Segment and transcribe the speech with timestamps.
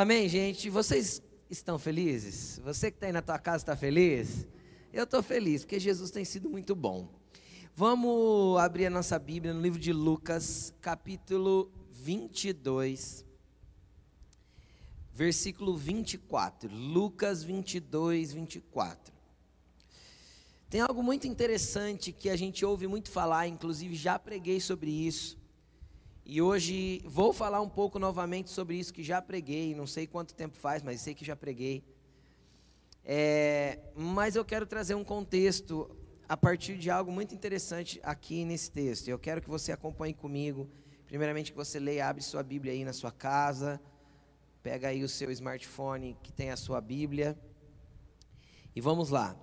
[0.00, 0.70] Amém, gente?
[0.70, 2.60] Vocês estão felizes?
[2.62, 4.46] Você que está aí na tua casa está feliz?
[4.92, 7.08] Eu estou feliz, porque Jesus tem sido muito bom.
[7.74, 13.24] Vamos abrir a nossa Bíblia no livro de Lucas, capítulo 22,
[15.12, 16.72] versículo 24.
[16.72, 19.12] Lucas 22, 24.
[20.70, 25.36] Tem algo muito interessante que a gente ouve muito falar, inclusive já preguei sobre isso.
[26.30, 30.34] E hoje vou falar um pouco novamente sobre isso que já preguei, não sei quanto
[30.34, 31.82] tempo faz, mas sei que já preguei.
[33.02, 35.90] É, mas eu quero trazer um contexto
[36.28, 39.08] a partir de algo muito interessante aqui nesse texto.
[39.08, 40.68] Eu quero que você acompanhe comigo.
[41.06, 43.80] Primeiramente que você leia, abre sua Bíblia aí na sua casa,
[44.62, 47.38] pega aí o seu smartphone que tem a sua Bíblia.
[48.76, 49.34] E vamos lá.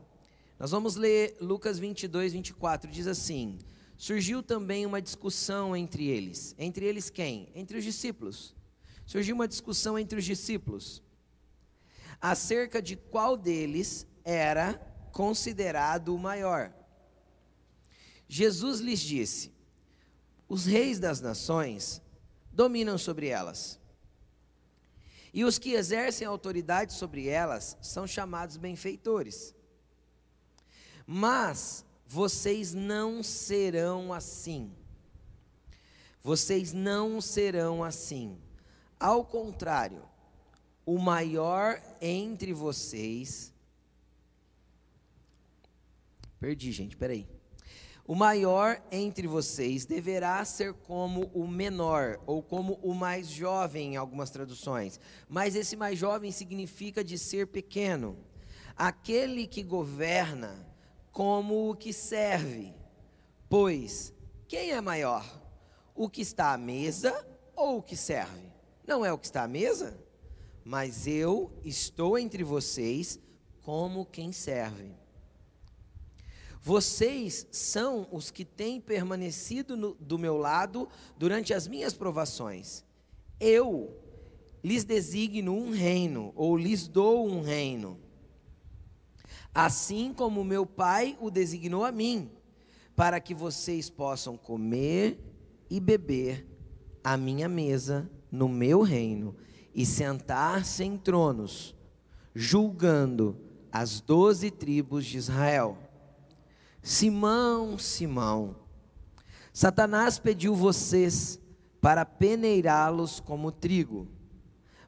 [0.59, 2.91] Nós vamos ler Lucas 22, 24.
[2.91, 3.57] Diz assim:
[3.97, 6.53] Surgiu também uma discussão entre eles.
[6.57, 7.49] Entre eles quem?
[7.55, 8.55] Entre os discípulos.
[9.05, 11.01] Surgiu uma discussão entre os discípulos
[12.19, 14.75] acerca de qual deles era
[15.11, 16.73] considerado o maior.
[18.27, 19.53] Jesus lhes disse:
[20.47, 22.01] Os reis das nações
[22.51, 23.79] dominam sobre elas.
[25.33, 29.53] E os que exercem autoridade sobre elas são chamados benfeitores.
[31.05, 34.71] Mas vocês não serão assim.
[36.21, 38.37] Vocês não serão assim.
[38.99, 40.01] Ao contrário,
[40.85, 43.53] o maior entre vocês.
[46.39, 47.27] Perdi, gente, peraí.
[48.07, 53.97] O maior entre vocês deverá ser como o menor, ou como o mais jovem, em
[53.97, 54.99] algumas traduções.
[55.27, 58.15] Mas esse mais jovem significa de ser pequeno.
[58.75, 60.67] Aquele que governa
[61.15, 62.73] como o que serve.
[63.47, 64.13] Pois
[64.49, 65.25] quem é maior?
[65.95, 68.51] O que está à mesa ou o que serve?
[68.85, 69.97] Não é o que está à mesa?
[70.61, 73.17] Mas eu estou entre vocês
[73.61, 74.91] como quem serve.
[76.61, 80.85] Vocês são os que têm permanecido no, do meu lado
[81.17, 82.83] durante as minhas provações.
[83.39, 83.97] Eu
[84.61, 88.04] lhes designo um reino, ou lhes dou um reino
[89.55, 92.29] assim como meu Pai o designou a mim,
[92.93, 95.17] para que vocês possam comer
[95.69, 96.45] e beber
[97.01, 99.33] à minha mesa no meu reino
[99.73, 101.73] e sentar-se em tronos,
[102.33, 103.37] julgando
[103.71, 105.77] as doze tribos de Israel.
[106.81, 108.57] Simão, Simão,
[109.53, 111.39] Satanás pediu vocês
[111.79, 114.07] para peneirá-los como trigo,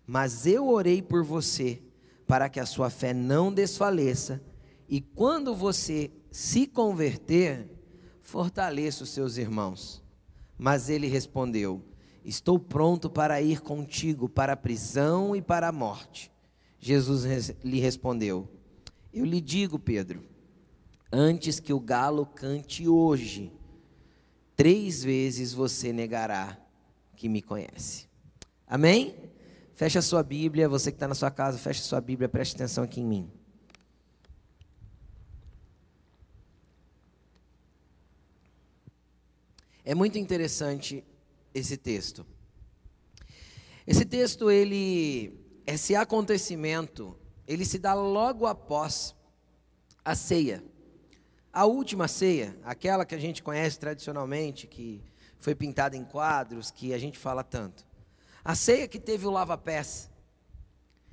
[0.05, 1.81] mas eu orei por você,
[2.25, 4.41] para que a sua fé não desfaleça
[4.87, 7.69] e quando você se converter,
[8.21, 10.03] fortaleça os seus irmãos.
[10.57, 11.83] Mas ele respondeu:
[12.23, 16.31] Estou pronto para ir contigo para a prisão e para a morte.
[16.79, 18.47] Jesus lhe respondeu:
[19.13, 20.23] Eu lhe digo, Pedro,
[21.11, 23.51] antes que o galo cante hoje,
[24.55, 26.57] três vezes você negará
[27.15, 28.07] que me conhece.
[28.65, 29.15] Amém?
[29.73, 32.55] Fecha a sua Bíblia, você que está na sua casa, fecha a sua Bíblia, preste
[32.55, 33.31] atenção aqui em mim.
[39.89, 41.01] É muito interessante
[41.53, 42.25] esse texto.
[43.87, 45.33] Esse texto, ele,
[45.65, 47.17] esse acontecimento,
[47.47, 49.15] ele se dá logo após
[50.03, 50.61] a ceia.
[51.53, 55.01] A última ceia, aquela que a gente conhece tradicionalmente, que
[55.39, 57.87] foi pintada em quadros, que a gente fala tanto.
[58.43, 60.11] A ceia que teve o lava-pés,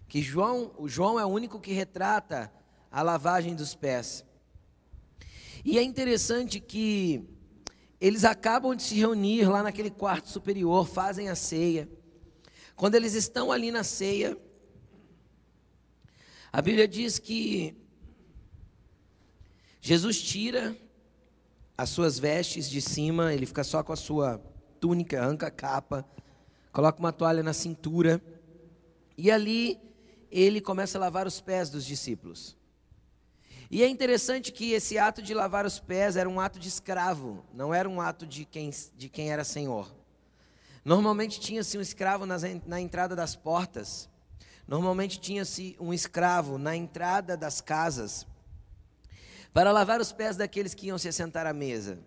[0.09, 2.53] que João, o João é o único que retrata
[2.91, 4.25] a lavagem dos pés.
[5.65, 7.34] E é interessante que
[8.01, 11.89] eles acabam de se reunir lá naquele quarto superior, fazem a ceia.
[12.77, 14.37] Quando eles estão ali na ceia,
[16.53, 17.77] a Bíblia diz que
[19.81, 20.77] Jesus tira
[21.77, 24.39] as suas vestes de cima, ele fica só com a sua
[24.81, 26.07] túnica, arranca a capa,
[26.73, 28.23] coloca uma toalha na cintura,
[29.17, 29.79] e ali
[30.31, 32.57] ele começa a lavar os pés dos discípulos.
[33.71, 37.45] E é interessante que esse ato de lavar os pés era um ato de escravo,
[37.53, 39.95] não era um ato de quem, de quem era senhor.
[40.85, 44.09] Normalmente tinha-se um escravo nas, na entrada das portas,
[44.69, 48.27] normalmente tinha-se um escravo na entrada das casas,
[49.53, 51.99] para lavar os pés daqueles que iam se sentar à mesa.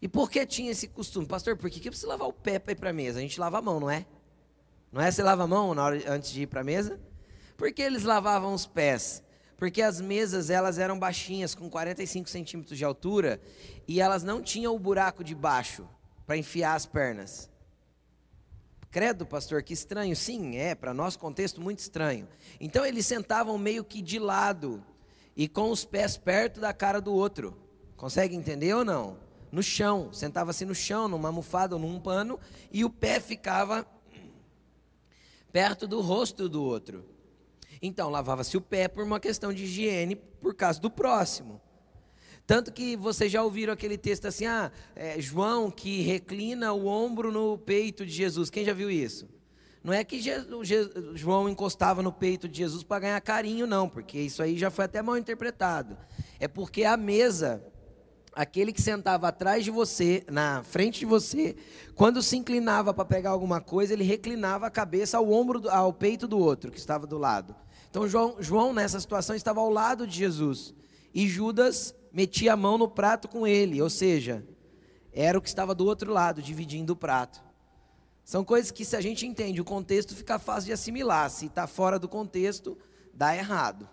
[0.00, 1.26] E por que tinha esse costume?
[1.26, 3.18] Pastor, por que, que precisa lavar o pé para ir para a mesa?
[3.18, 4.06] A gente lava a mão, não é?
[4.92, 7.00] Não é você lava a mão na hora, antes de ir para a mesa?
[7.56, 9.22] Por que eles lavavam os pés?
[9.56, 13.40] Porque as mesas elas eram baixinhas, com 45 centímetros de altura,
[13.88, 15.88] e elas não tinham o buraco de baixo
[16.26, 17.50] para enfiar as pernas.
[18.90, 20.16] Credo, pastor, que estranho.
[20.16, 22.26] Sim, é, para nosso contexto, muito estranho.
[22.60, 24.82] Então eles sentavam meio que de lado
[25.36, 27.56] e com os pés perto da cara do outro.
[27.96, 29.18] Consegue entender ou não?
[29.52, 32.38] No chão, sentava-se no chão, numa almofada ou num pano,
[32.72, 33.86] e o pé ficava
[35.52, 37.04] perto do rosto do outro.
[37.80, 41.60] Então, lavava-se o pé por uma questão de higiene, por causa do próximo.
[42.46, 47.32] Tanto que vocês já ouviram aquele texto assim, ah, é, João que reclina o ombro
[47.32, 48.50] no peito de Jesus.
[48.50, 49.28] Quem já viu isso?
[49.82, 50.68] Não é que Jesus,
[51.14, 54.84] João encostava no peito de Jesus para ganhar carinho, não, porque isso aí já foi
[54.84, 55.96] até mal interpretado.
[56.38, 57.64] É porque a mesa,
[58.32, 61.56] aquele que sentava atrás de você, na frente de você,
[61.94, 66.28] quando se inclinava para pegar alguma coisa, ele reclinava a cabeça ao ombro, ao peito
[66.28, 67.54] do outro que estava do lado.
[67.96, 70.74] Então João, João nessa situação estava ao lado de Jesus
[71.14, 74.46] e Judas metia a mão no prato com ele, ou seja,
[75.10, 77.42] era o que estava do outro lado, dividindo o prato.
[78.22, 81.30] São coisas que, se a gente entende o contexto, fica fácil de assimilar.
[81.30, 82.76] Se está fora do contexto,
[83.14, 83.88] dá errado.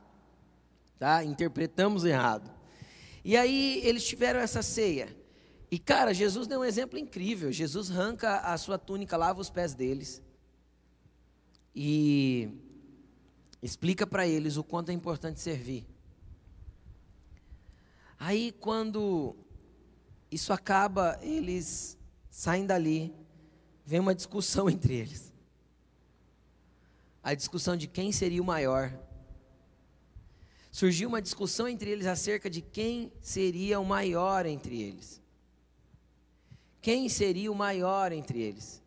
[1.00, 1.24] Tá?
[1.24, 2.52] Interpretamos errado.
[3.24, 5.16] E aí eles tiveram essa ceia.
[5.72, 7.54] E cara, Jesus deu um exemplo incrível.
[7.54, 10.22] Jesus arranca a sua túnica, lava os pés deles.
[11.74, 12.63] E
[13.64, 15.88] explica para eles o quanto é importante servir.
[18.20, 19.38] Aí quando
[20.30, 21.98] isso acaba, eles
[22.30, 23.16] saem dali,
[23.86, 25.34] vem uma discussão entre eles.
[27.24, 29.00] A discussão de quem seria o maior.
[30.70, 35.22] Surgiu uma discussão entre eles acerca de quem seria o maior entre eles.
[36.82, 38.84] Quem seria o maior entre eles?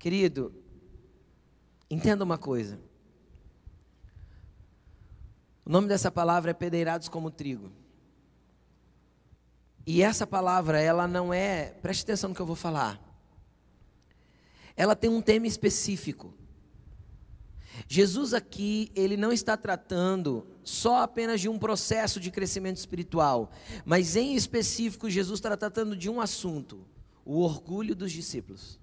[0.00, 0.61] Querido,
[1.92, 2.80] entenda uma coisa.
[5.64, 7.70] O nome dessa palavra é pedeirados como trigo.
[9.86, 13.00] E essa palavra, ela não é, preste atenção no que eu vou falar.
[14.74, 16.32] Ela tem um tema específico.
[17.86, 23.50] Jesus aqui, ele não está tratando só apenas de um processo de crescimento espiritual,
[23.84, 26.86] mas em específico, Jesus está tratando de um assunto:
[27.24, 28.81] o orgulho dos discípulos.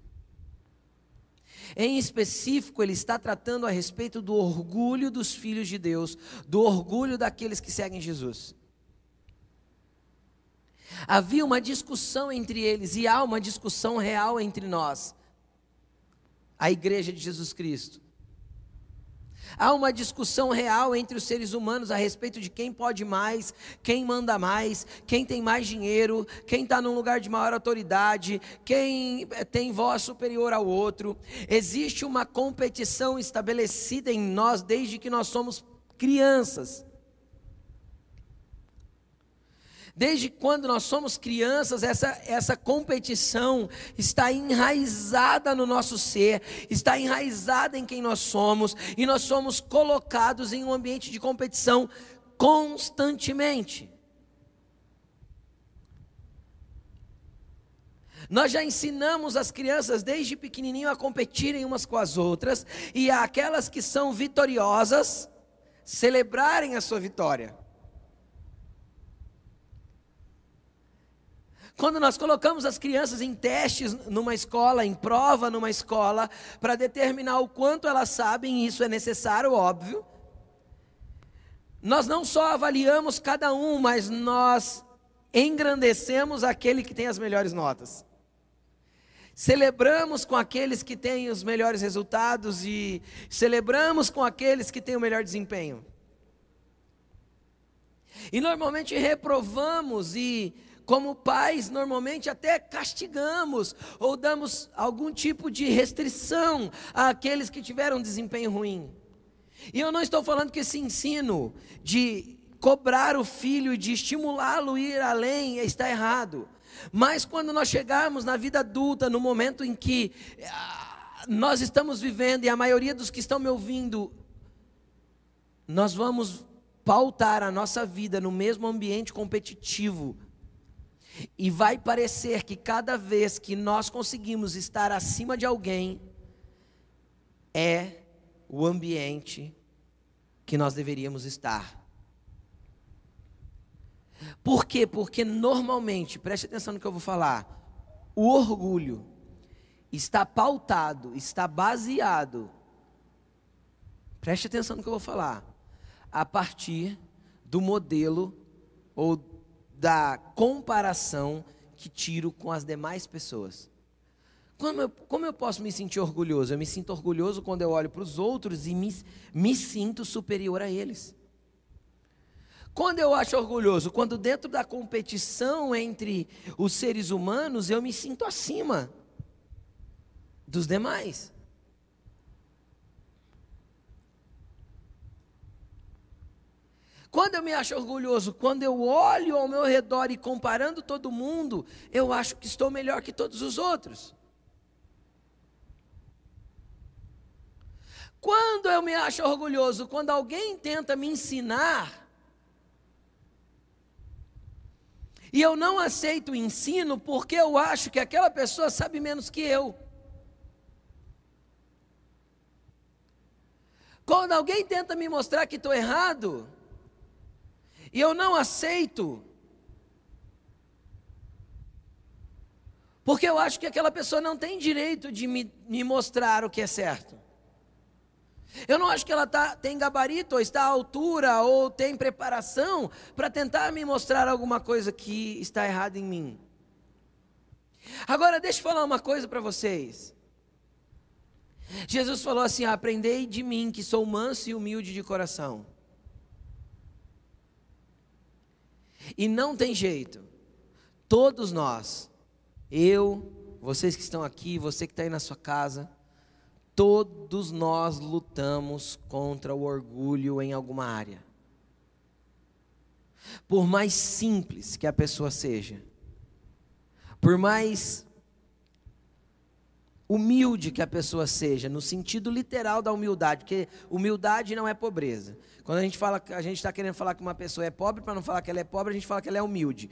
[1.76, 6.16] Em específico, ele está tratando a respeito do orgulho dos filhos de Deus,
[6.48, 8.54] do orgulho daqueles que seguem Jesus.
[11.06, 15.14] Havia uma discussão entre eles e há uma discussão real entre nós,
[16.58, 18.00] a igreja de Jesus Cristo.
[19.58, 24.04] Há uma discussão real entre os seres humanos a respeito de quem pode mais, quem
[24.04, 29.44] manda mais, quem tem mais dinheiro, quem está num lugar de maior autoridade, quem eh,
[29.44, 31.16] tem voz superior ao outro.
[31.48, 35.64] Existe uma competição estabelecida em nós desde que nós somos
[35.96, 36.89] crianças.
[40.00, 43.68] Desde quando nós somos crianças, essa, essa competição
[43.98, 50.54] está enraizada no nosso ser, está enraizada em quem nós somos, e nós somos colocados
[50.54, 51.86] em um ambiente de competição
[52.38, 53.92] constantemente.
[58.30, 62.64] Nós já ensinamos as crianças desde pequenininho a competirem umas com as outras,
[62.94, 65.28] e aquelas que são vitoriosas,
[65.84, 67.59] celebrarem a sua vitória.
[71.80, 76.28] Quando nós colocamos as crianças em testes numa escola, em prova numa escola,
[76.60, 80.04] para determinar o quanto elas sabem, isso é necessário, óbvio.
[81.82, 84.84] Nós não só avaliamos cada um, mas nós
[85.32, 88.04] engrandecemos aquele que tem as melhores notas.
[89.34, 95.00] Celebramos com aqueles que têm os melhores resultados e celebramos com aqueles que têm o
[95.00, 95.82] melhor desempenho.
[98.30, 100.54] E normalmente reprovamos e
[100.90, 108.50] como pais, normalmente até castigamos ou damos algum tipo de restrição àqueles que tiveram desempenho
[108.50, 108.90] ruim.
[109.72, 114.74] E eu não estou falando que esse ensino de cobrar o filho e de estimulá-lo
[114.74, 116.48] a ir além está errado.
[116.90, 120.10] Mas quando nós chegarmos na vida adulta, no momento em que
[120.44, 124.12] ah, nós estamos vivendo, e a maioria dos que estão me ouvindo,
[125.68, 126.44] nós vamos
[126.84, 130.16] pautar a nossa vida no mesmo ambiente competitivo
[131.36, 136.00] e vai parecer que cada vez que nós conseguimos estar acima de alguém,
[137.52, 138.02] é
[138.48, 139.54] o ambiente
[140.46, 141.80] que nós deveríamos estar.
[144.42, 144.86] Por quê?
[144.86, 147.46] Porque normalmente, preste atenção no que eu vou falar,
[148.14, 149.04] o orgulho
[149.92, 152.50] está pautado, está baseado,
[154.20, 155.44] preste atenção no que eu vou falar,
[156.12, 156.98] a partir
[157.44, 158.36] do modelo
[158.94, 159.16] ou
[159.80, 161.42] da comparação
[161.74, 163.70] que tiro com as demais pessoas.
[164.58, 166.52] Como eu, como eu posso me sentir orgulhoso?
[166.52, 168.94] Eu me sinto orgulhoso quando eu olho para os outros e me,
[169.32, 171.14] me sinto superior a eles.
[172.74, 173.90] Quando eu acho orgulhoso?
[173.90, 178.92] Quando dentro da competição entre os seres humanos eu me sinto acima
[180.46, 181.32] dos demais.
[187.10, 191.66] Quando eu me acho orgulhoso, quando eu olho ao meu redor e comparando todo mundo,
[191.90, 194.14] eu acho que estou melhor que todos os outros.
[198.20, 202.06] Quando eu me acho orgulhoso, quando alguém tenta me ensinar,
[205.32, 209.40] e eu não aceito o ensino porque eu acho que aquela pessoa sabe menos que
[209.40, 209.74] eu.
[214.04, 216.48] Quando alguém tenta me mostrar que estou errado,
[217.92, 219.24] e eu não aceito,
[223.04, 226.60] porque eu acho que aquela pessoa não tem direito de me, me mostrar o que
[226.60, 227.18] é certo.
[228.66, 232.90] Eu não acho que ela tá, tem gabarito, ou está à altura, ou tem preparação
[233.14, 236.38] para tentar me mostrar alguma coisa que está errada em mim.
[238.06, 240.14] Agora, deixa eu falar uma coisa para vocês.
[241.86, 245.64] Jesus falou assim: Aprendei de mim, que sou manso e humilde de coração.
[249.16, 250.22] E não tem jeito.
[251.08, 252.10] Todos nós,
[252.70, 255.90] eu, vocês que estão aqui, você que está aí na sua casa,
[256.74, 261.22] todos nós lutamos contra o orgulho em alguma área.
[263.46, 265.82] Por mais simples que a pessoa seja,
[267.20, 268.06] por mais
[270.10, 275.38] humilde que a pessoa seja, no sentido literal da humildade, porque humildade não é pobreza.
[275.62, 278.12] Quando a gente fala, a gente está querendo falar que uma pessoa é pobre, para
[278.12, 279.88] não falar que ela é pobre, a gente fala que ela é humilde.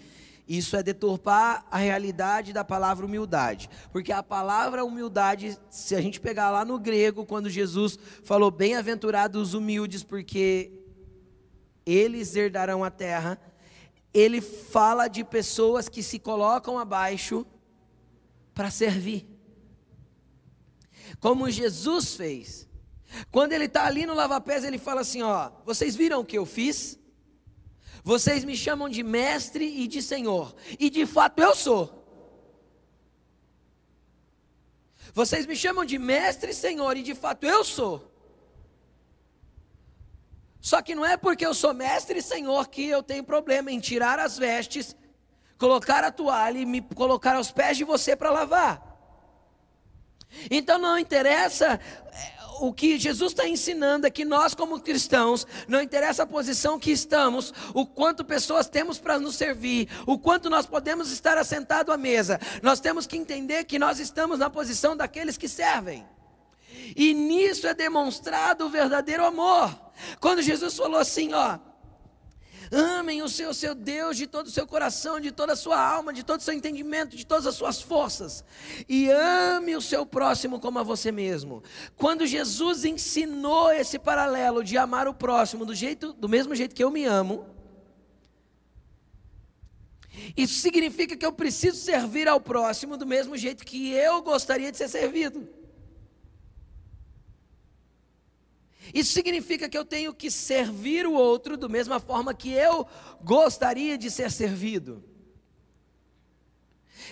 [0.49, 3.71] Isso é deturpar a realidade da palavra humildade.
[3.93, 9.41] Porque a palavra humildade, se a gente pegar lá no grego, quando Jesus falou bem-aventurados
[9.41, 10.73] os humildes, porque
[11.87, 13.41] eles herdarão a terra,
[14.13, 17.47] ele fala de pessoas que se colocam abaixo
[18.53, 19.28] para servir
[21.21, 22.69] como Jesus fez.
[23.31, 26.47] Quando ele está ali no lava-pés, ele fala assim: Ó, vocês viram o que eu
[26.47, 26.99] fiz?
[28.05, 31.99] Vocês me chamam de mestre e de senhor, e de fato eu sou.
[35.13, 38.09] Vocês me chamam de mestre e senhor, e de fato eu sou.
[40.61, 43.81] Só que não é porque eu sou mestre e senhor que eu tenho problema em
[43.81, 44.95] tirar as vestes,
[45.57, 48.88] colocar a toalha e me colocar aos pés de você para lavar.
[50.51, 51.81] Então não interessa
[52.13, 56.79] é, o que Jesus está ensinando é que nós, como cristãos, não interessa a posição
[56.79, 61.93] que estamos, o quanto pessoas temos para nos servir, o quanto nós podemos estar assentado
[61.93, 66.07] à mesa, nós temos que entender que nós estamos na posição daqueles que servem.
[66.97, 69.77] E nisso é demonstrado o verdadeiro amor.
[70.21, 71.59] Quando Jesus falou assim, ó,
[72.71, 76.13] Amem o seu, seu Deus de todo o seu coração, de toda a sua alma,
[76.13, 78.45] de todo o seu entendimento, de todas as suas forças.
[78.89, 81.63] E ame o seu próximo como a você mesmo.
[81.97, 86.85] Quando Jesus ensinou esse paralelo de amar o próximo do, jeito, do mesmo jeito que
[86.85, 87.47] eu me amo,
[90.37, 94.77] isso significa que eu preciso servir ao próximo do mesmo jeito que eu gostaria de
[94.77, 95.58] ser servido.
[98.95, 102.87] Isso significa que eu tenho que servir o outro da mesma forma que eu
[103.23, 105.05] gostaria de ser servido.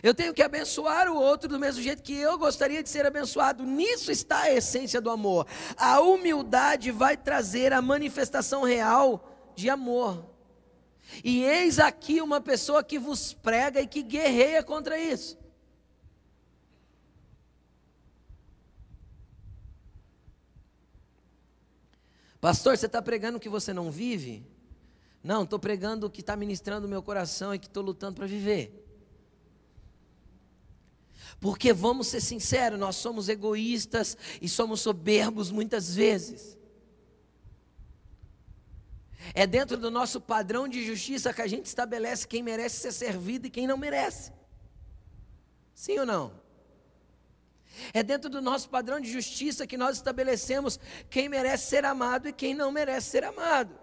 [0.02, 3.64] Eu tenho que abençoar o outro do mesmo jeito que eu gostaria de ser abençoado.
[3.64, 5.47] Nisso está a essência do amor.
[5.76, 10.37] A humildade vai trazer a manifestação real de amor.
[11.25, 15.38] E eis aqui uma pessoa que vos prega e que guerreia contra isso.
[22.46, 24.46] Pastor, você está pregando o que você não vive?
[25.20, 28.26] Não, estou pregando o que está ministrando o meu coração e que estou lutando para
[28.28, 28.86] viver.
[31.40, 36.56] Porque vamos ser sinceros, nós somos egoístas e somos soberbos muitas vezes.
[39.34, 43.48] É dentro do nosso padrão de justiça que a gente estabelece quem merece ser servido
[43.48, 44.32] e quem não merece.
[45.74, 46.45] Sim ou não?
[47.92, 50.78] É dentro do nosso padrão de justiça que nós estabelecemos
[51.11, 53.78] quem merece ser amado e quem não merece ser amado.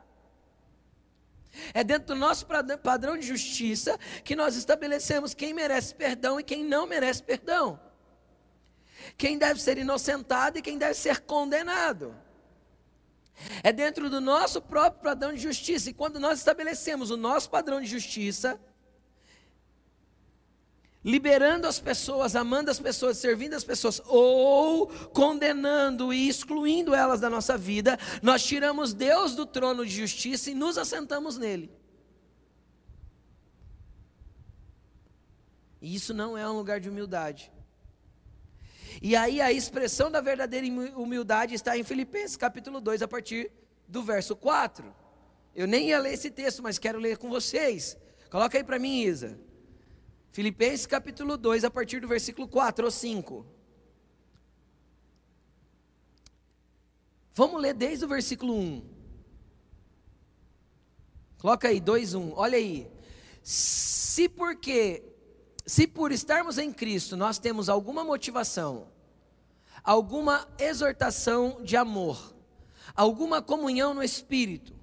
[1.74, 2.48] É dentro do nosso
[2.82, 7.80] padrão de justiça que nós estabelecemos quem merece perdão e quem não merece perdão.
[9.18, 12.16] Quem deve ser inocentado e quem deve ser condenado.
[13.62, 15.90] É dentro do nosso próprio padrão de justiça.
[15.90, 18.60] E quando nós estabelecemos o nosso padrão de justiça,
[21.04, 27.30] liberando as pessoas, amando as pessoas, servindo as pessoas, ou condenando e excluindo elas da
[27.30, 31.70] nossa vida, nós tiramos Deus do trono de justiça e nos assentamos nele.
[35.82, 37.52] E isso não é um lugar de humildade.
[39.02, 43.52] E aí a expressão da verdadeira humildade está em Filipenses capítulo 2, a partir
[43.86, 44.96] do verso 4.
[45.54, 47.98] Eu nem ia ler esse texto, mas quero ler com vocês.
[48.30, 49.38] Coloca aí para mim, Isa.
[50.34, 53.46] Filipenses capítulo 2, a partir do versículo 4 ou 5.
[57.36, 58.84] Vamos ler desde o versículo 1.
[61.38, 62.34] Coloca aí, 2, 1.
[62.36, 62.92] Olha aí.
[63.44, 65.04] Se porque,
[65.68, 68.88] se por estarmos em Cristo nós temos alguma motivação,
[69.84, 72.36] alguma exortação de amor,
[72.96, 74.74] alguma comunhão no Espírito,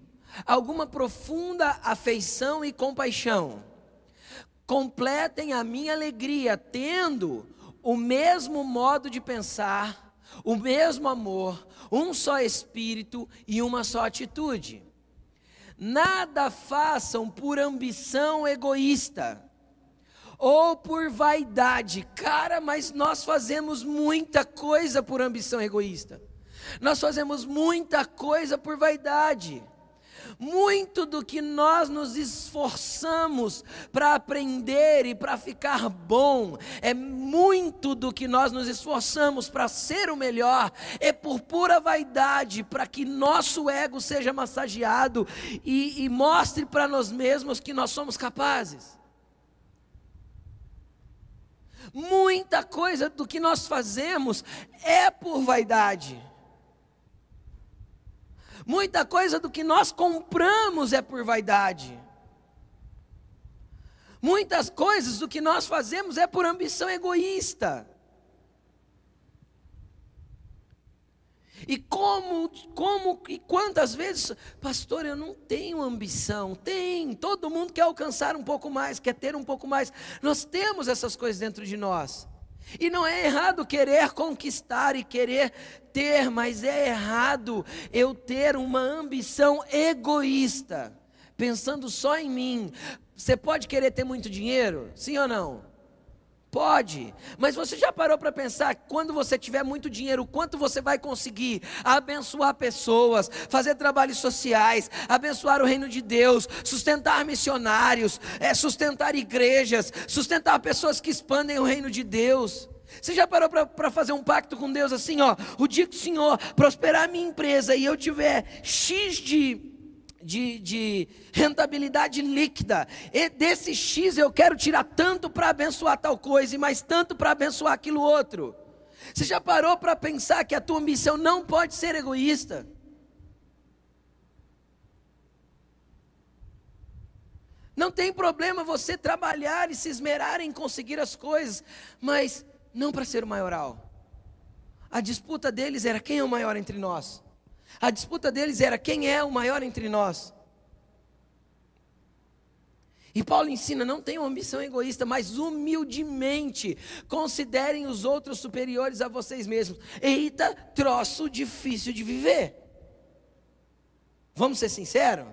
[0.46, 3.68] alguma profunda afeição e compaixão,
[4.70, 7.44] completem a minha alegria tendo
[7.82, 14.80] o mesmo modo de pensar, o mesmo amor, um só espírito e uma só atitude.
[15.76, 19.44] Nada façam por ambição egoísta
[20.38, 22.06] ou por vaidade.
[22.14, 26.22] Cara, mas nós fazemos muita coisa por ambição egoísta.
[26.80, 29.64] Nós fazemos muita coisa por vaidade.
[30.38, 38.12] Muito do que nós nos esforçamos para aprender e para ficar bom, é muito do
[38.12, 43.68] que nós nos esforçamos para ser o melhor, é por pura vaidade, para que nosso
[43.68, 45.26] ego seja massageado
[45.64, 48.98] e, e mostre para nós mesmos que nós somos capazes.
[51.92, 54.44] Muita coisa do que nós fazemos
[54.82, 56.29] é por vaidade.
[58.70, 62.00] Muita coisa do que nós compramos é por vaidade.
[64.22, 67.84] Muitas coisas do que nós fazemos é por ambição egoísta.
[71.66, 76.54] E como, como e quantas vezes, pastor, eu não tenho ambição.
[76.54, 79.92] Tem, todo mundo quer alcançar um pouco mais, quer ter um pouco mais.
[80.22, 82.28] Nós temos essas coisas dentro de nós.
[82.78, 85.52] E não é errado querer conquistar e querer
[85.92, 90.92] ter, mas é errado eu ter uma ambição egoísta,
[91.36, 92.72] pensando só em mim.
[93.16, 94.90] Você pode querer ter muito dinheiro?
[94.94, 95.69] Sim ou não?
[96.50, 100.98] Pode, mas você já parou para pensar quando você tiver muito dinheiro, quanto você vai
[100.98, 109.14] conseguir abençoar pessoas, fazer trabalhos sociais, abençoar o reino de Deus, sustentar missionários, é, sustentar
[109.14, 112.68] igrejas, sustentar pessoas que expandem o reino de Deus.
[113.00, 115.36] Você já parou para fazer um pacto com Deus assim, ó?
[115.56, 119.69] O dia que o Senhor prosperar a minha empresa e eu tiver X de
[120.22, 122.86] de, de, rentabilidade líquida.
[123.12, 127.30] E desse X eu quero tirar tanto para abençoar tal coisa e mais tanto para
[127.30, 128.54] abençoar aquilo outro.
[129.14, 132.66] Você já parou para pensar que a tua ambição não pode ser egoísta?
[137.74, 141.64] Não tem problema você trabalhar e se esmerar em conseguir as coisas,
[141.98, 143.90] mas não para ser o maioral.
[144.90, 147.22] A disputa deles era quem é o maior entre nós.
[147.78, 150.32] A disputa deles era quem é o maior entre nós.
[153.14, 156.78] E Paulo ensina: não tenham ambição egoísta, mas humildemente
[157.08, 159.78] considerem os outros superiores a vocês mesmos.
[160.00, 162.56] Eita, troço difícil de viver.
[164.34, 165.26] Vamos ser sinceros?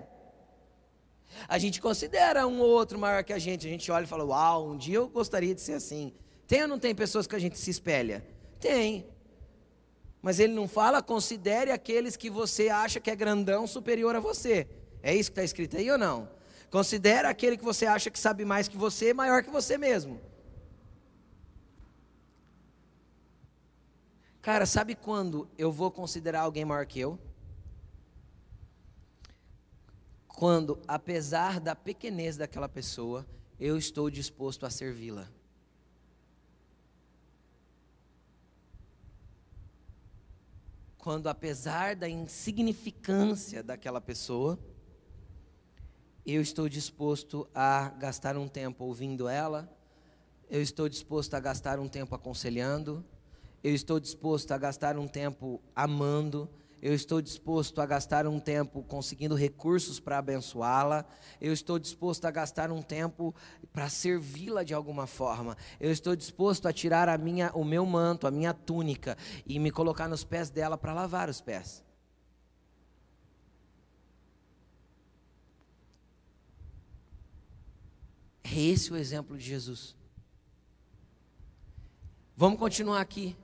[1.46, 4.24] A gente considera um ou outro maior que a gente, a gente olha e fala:
[4.24, 6.12] Uau, um dia eu gostaria de ser assim.
[6.46, 8.26] Tem ou não tem pessoas que a gente se espelha?
[8.58, 9.06] Tem.
[10.20, 14.68] Mas ele não fala, considere aqueles que você acha que é grandão superior a você.
[15.02, 16.28] É isso que está escrito aí ou não?
[16.70, 20.20] Considere aquele que você acha que sabe mais que você, maior que você mesmo.
[24.42, 27.18] Cara, sabe quando eu vou considerar alguém maior que eu?
[30.26, 33.26] Quando, apesar da pequenez daquela pessoa,
[33.58, 35.28] eu estou disposto a servi-la.
[40.98, 44.58] Quando, apesar da insignificância daquela pessoa,
[46.26, 49.72] eu estou disposto a gastar um tempo ouvindo ela,
[50.50, 53.04] eu estou disposto a gastar um tempo aconselhando,
[53.62, 58.82] eu estou disposto a gastar um tempo amando, eu estou disposto a gastar um tempo
[58.82, 61.04] conseguindo recursos para abençoá-la,
[61.40, 63.34] eu estou disposto a gastar um tempo
[63.72, 68.26] para servi-la de alguma forma, eu estou disposto a tirar a minha, o meu manto,
[68.26, 71.84] a minha túnica e me colocar nos pés dela para lavar os pés.
[78.44, 79.94] É esse o exemplo de Jesus.
[82.36, 83.36] Vamos continuar aqui.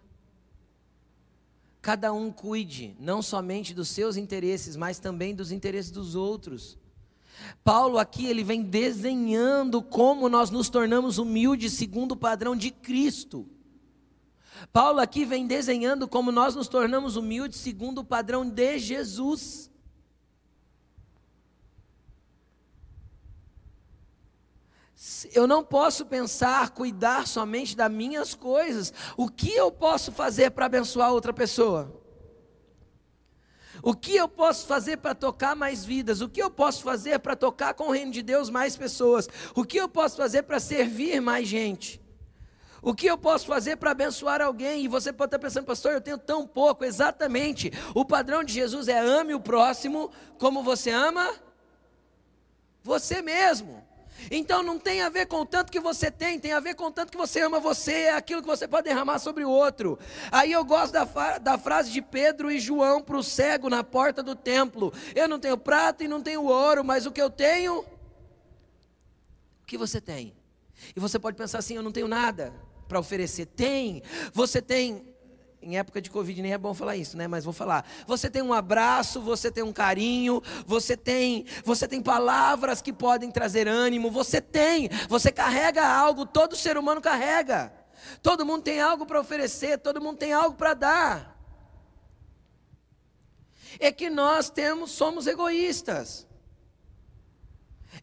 [1.85, 6.79] Cada um cuide não somente dos seus interesses, mas também dos interesses dos outros.
[7.63, 13.47] Paulo aqui ele vem desenhando como nós nos tornamos humildes segundo o padrão de Cristo.
[14.73, 19.71] Paulo aqui vem desenhando como nós nos tornamos humildes segundo o padrão de Jesus.
[25.35, 28.93] Eu não posso pensar, cuidar somente das minhas coisas.
[29.17, 32.01] O que eu posso fazer para abençoar outra pessoa?
[33.83, 36.23] O que eu posso fazer para tocar mais vidas?
[36.23, 39.29] O que eu posso fazer para tocar com o reino de Deus mais pessoas?
[39.55, 42.01] O que eu posso fazer para servir mais gente?
[42.81, 44.85] O que eu posso fazer para abençoar alguém?
[44.85, 46.83] E você pode estar pensando, pastor, eu tenho tão pouco.
[46.83, 47.71] Exatamente.
[47.95, 51.31] O padrão de Jesus é ame o próximo como você ama
[52.83, 53.83] você mesmo.
[54.31, 56.87] Então não tem a ver com o tanto que você tem, tem a ver com
[56.87, 59.99] o tanto que você ama você, é aquilo que você pode derramar sobre o outro.
[60.31, 64.23] Aí eu gosto da, da frase de Pedro e João para o cego na porta
[64.23, 67.81] do templo: Eu não tenho prata e não tenho ouro, mas o que eu tenho,
[67.81, 70.35] o que você tem?
[70.95, 72.53] E você pode pensar assim: Eu não tenho nada
[72.89, 73.47] para oferecer.
[73.47, 75.14] Tem, você tem
[75.65, 77.27] em época de Covid nem é bom falar isso, né?
[77.27, 77.87] Mas vou falar.
[78.07, 83.31] Você tem um abraço, você tem um carinho, você tem, você tem palavras que podem
[83.31, 87.73] trazer ânimo, você tem, você carrega algo, todo ser humano carrega.
[88.23, 91.35] Todo mundo tem algo para oferecer, todo mundo tem algo para dar.
[93.81, 96.27] É que nós temos, somos egoístas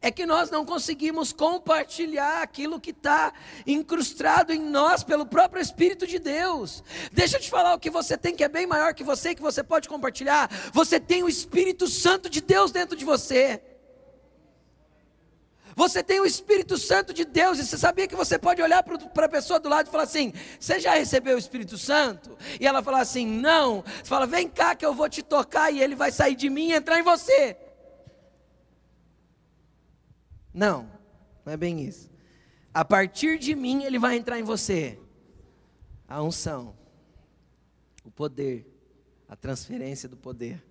[0.01, 3.31] é que nós não conseguimos compartilhar aquilo que está
[3.67, 6.83] incrustado em nós pelo próprio Espírito de Deus.
[7.11, 9.41] Deixa eu te falar o que você tem que é bem maior que você, que
[9.41, 10.49] você pode compartilhar.
[10.73, 13.61] Você tem o Espírito Santo de Deus dentro de você.
[15.75, 19.25] Você tem o Espírito Santo de Deus, e você sabia que você pode olhar para
[19.25, 22.37] a pessoa do lado e falar assim: Você já recebeu o Espírito Santo?
[22.59, 23.81] E ela falar assim: Não.
[23.81, 26.69] Você fala: Vem cá que eu vou te tocar, e ele vai sair de mim
[26.69, 27.57] e entrar em você.
[30.53, 30.89] Não,
[31.45, 32.09] não é bem isso.
[32.73, 34.99] A partir de mim, ele vai entrar em você.
[36.07, 36.75] A unção,
[38.03, 38.67] o poder,
[39.27, 40.63] a transferência do poder.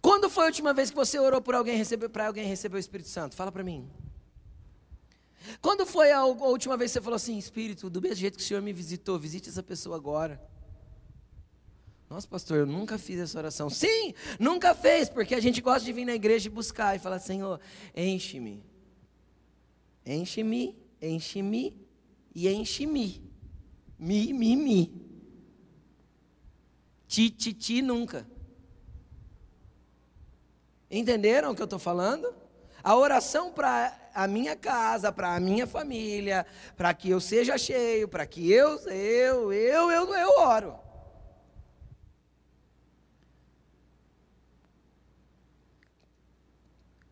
[0.00, 2.80] Quando foi a última vez que você orou por alguém receber para alguém receber o
[2.80, 3.36] Espírito Santo?
[3.36, 3.88] Fala para mim.
[5.60, 8.46] Quando foi a última vez que você falou assim, Espírito, do mesmo jeito que o
[8.46, 10.40] Senhor me visitou, visite essa pessoa agora.
[12.12, 13.70] Nossa, pastor, eu nunca fiz essa oração.
[13.70, 17.18] Sim, nunca fez, porque a gente gosta de vir na igreja e buscar e falar:
[17.18, 17.58] Senhor,
[17.96, 18.62] enche-me.
[20.04, 21.74] Enche-me, enche-me
[22.34, 23.32] e enche-me.
[23.98, 24.92] Mi, mi, mi.
[27.08, 28.26] Ti, ti, ti, nunca.
[30.90, 32.34] Entenderam o que eu estou falando?
[32.84, 36.44] A oração para a minha casa, para a minha família,
[36.76, 40.81] para que eu seja cheio, para que eu, eu, eu, eu, eu oro.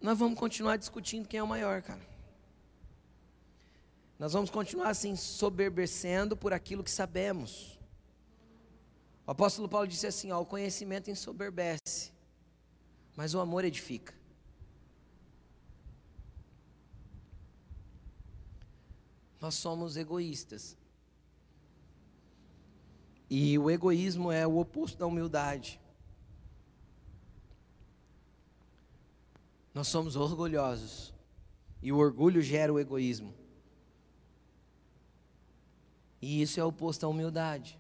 [0.01, 2.01] Nós vamos continuar discutindo quem é o maior, cara.
[4.19, 7.79] Nós vamos continuar assim, soberbecendo por aquilo que sabemos.
[9.27, 12.13] O apóstolo Paulo disse assim: ó, o conhecimento ensoberbece,
[13.17, 14.15] mas o amor edifica.
[19.41, 20.77] Nós somos egoístas.
[23.29, 25.81] E o egoísmo é o oposto da humildade.
[29.73, 31.13] Nós somos orgulhosos.
[31.83, 33.33] E o orgulho gera o egoísmo.
[36.21, 37.79] E isso é oposto à humildade.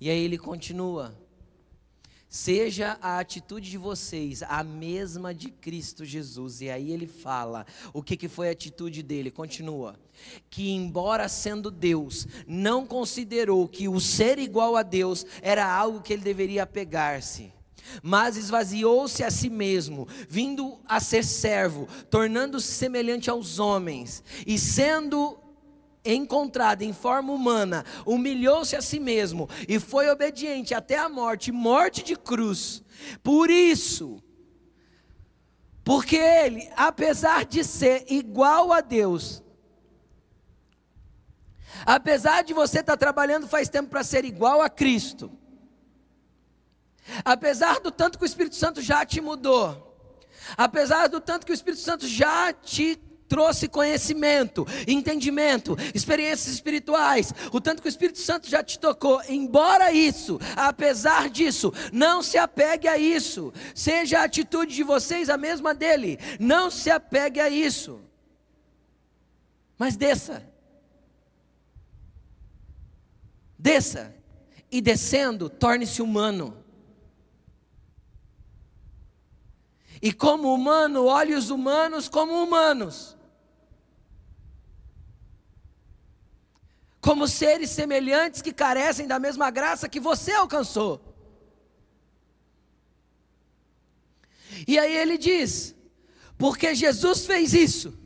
[0.00, 1.16] E aí ele continua:
[2.28, 6.60] Seja a atitude de vocês a mesma de Cristo Jesus.
[6.60, 9.30] E aí ele fala o que, que foi a atitude dele.
[9.30, 9.98] Continua.
[10.50, 16.12] Que, embora sendo Deus, não considerou que o ser igual a Deus era algo que
[16.12, 17.52] ele deveria apegar-se
[18.02, 25.38] mas esvaziou-se a si mesmo, vindo a ser servo, tornando-se semelhante aos homens, e sendo
[26.04, 32.02] encontrado em forma humana, humilhou-se a si mesmo e foi obediente até a morte morte
[32.02, 32.82] de cruz.
[33.22, 34.22] Por isso,
[35.84, 39.42] porque ele, apesar de ser igual a Deus,
[41.84, 45.30] apesar de você estar trabalhando faz tempo para ser igual a Cristo,
[47.24, 49.96] Apesar do tanto que o Espírito Santo já te mudou,
[50.56, 52.96] apesar do tanto que o Espírito Santo já te
[53.28, 59.92] trouxe conhecimento, entendimento, experiências espirituais, o tanto que o Espírito Santo já te tocou, embora
[59.92, 65.74] isso, apesar disso, não se apegue a isso, seja a atitude de vocês a mesma
[65.74, 68.00] dele, não se apegue a isso,
[69.76, 70.42] mas desça,
[73.58, 74.14] Desça,
[74.70, 76.56] e descendo, torne-se humano.
[80.00, 83.16] E como humano, olhe os humanos como humanos.
[87.00, 91.08] Como seres semelhantes que carecem da mesma graça que você alcançou.
[94.66, 95.74] E aí ele diz:
[96.36, 97.98] porque Jesus fez isso,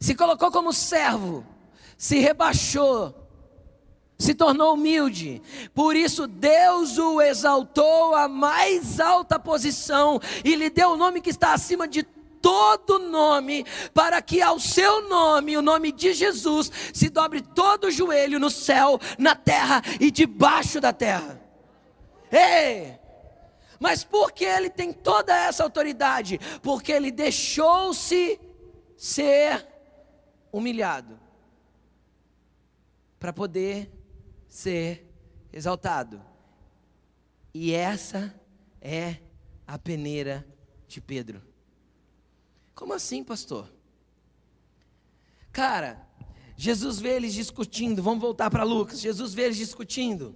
[0.00, 1.46] se colocou como servo,
[1.96, 3.25] se rebaixou,
[4.18, 5.42] se tornou humilde,
[5.74, 11.30] por isso Deus o exaltou à mais alta posição e lhe deu o nome que
[11.30, 12.02] está acima de
[12.40, 17.90] todo nome, para que ao seu nome, o nome de Jesus, se dobre todo o
[17.90, 21.40] joelho no céu, na terra e debaixo da terra.
[22.30, 22.98] Ei!
[23.80, 26.38] Mas por que ele tem toda essa autoridade?
[26.62, 28.40] Porque ele deixou-se
[28.96, 29.66] ser
[30.52, 31.18] humilhado
[33.18, 33.90] para poder
[34.48, 35.06] ser
[35.52, 36.22] exaltado.
[37.52, 38.34] E essa
[38.80, 39.16] é
[39.66, 40.46] a peneira
[40.86, 41.42] de Pedro.
[42.74, 43.72] Como assim, pastor?
[45.52, 46.06] Cara,
[46.56, 49.00] Jesus vê eles discutindo, vamos voltar para Lucas.
[49.00, 50.34] Jesus vê eles discutindo.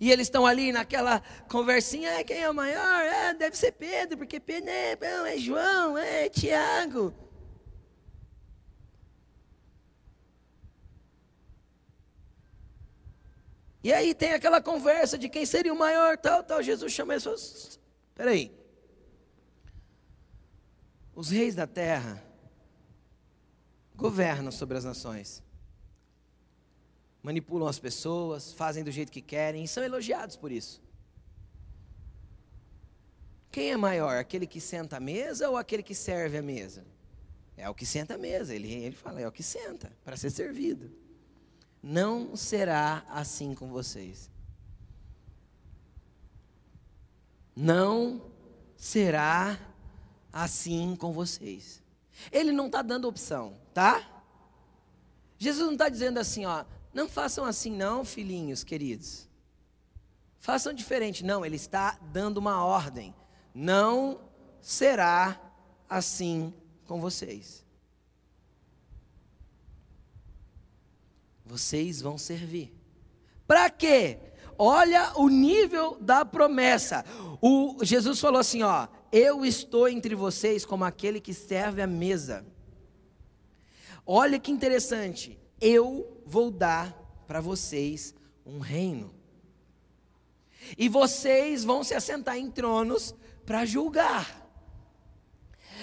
[0.00, 3.02] E eles estão ali naquela conversinha, é, quem é o maior?
[3.04, 4.96] É, deve ser Pedro, porque Pedro é,
[5.34, 7.14] é João, é Tiago.
[13.84, 16.62] E aí tem aquela conversa de quem seria o maior, tal, tal.
[16.62, 18.50] Jesus chama eles e fala: Espera aí.
[21.14, 22.24] Os reis da terra
[23.94, 25.42] governam sobre as nações,
[27.22, 30.82] manipulam as pessoas, fazem do jeito que querem e são elogiados por isso.
[33.50, 36.84] Quem é maior, aquele que senta à mesa ou aquele que serve à mesa?
[37.54, 40.30] É o que senta à mesa, ele, ele fala, é o que senta, para ser
[40.30, 41.03] servido
[41.86, 44.30] não será assim com vocês.
[47.54, 48.22] Não
[48.74, 49.58] será
[50.32, 51.82] assim com vocês.
[52.32, 54.02] Ele não está dando opção, tá?
[55.36, 59.28] Jesus não está dizendo assim, ó, não façam assim, não, filhinhos queridos.
[60.38, 61.22] Façam diferente.
[61.22, 63.14] Não, ele está dando uma ordem.
[63.54, 64.20] Não
[64.58, 65.38] será
[65.86, 66.54] assim
[66.86, 67.63] com vocês.
[71.44, 72.72] Vocês vão servir.
[73.46, 74.18] Para quê?
[74.58, 77.04] Olha o nível da promessa.
[77.40, 82.44] O, Jesus falou assim: ó, eu estou entre vocês como aquele que serve a mesa.
[84.06, 85.38] Olha que interessante.
[85.60, 86.92] Eu vou dar
[87.26, 89.14] para vocês um reino.
[90.78, 94.43] E vocês vão se assentar em tronos para julgar.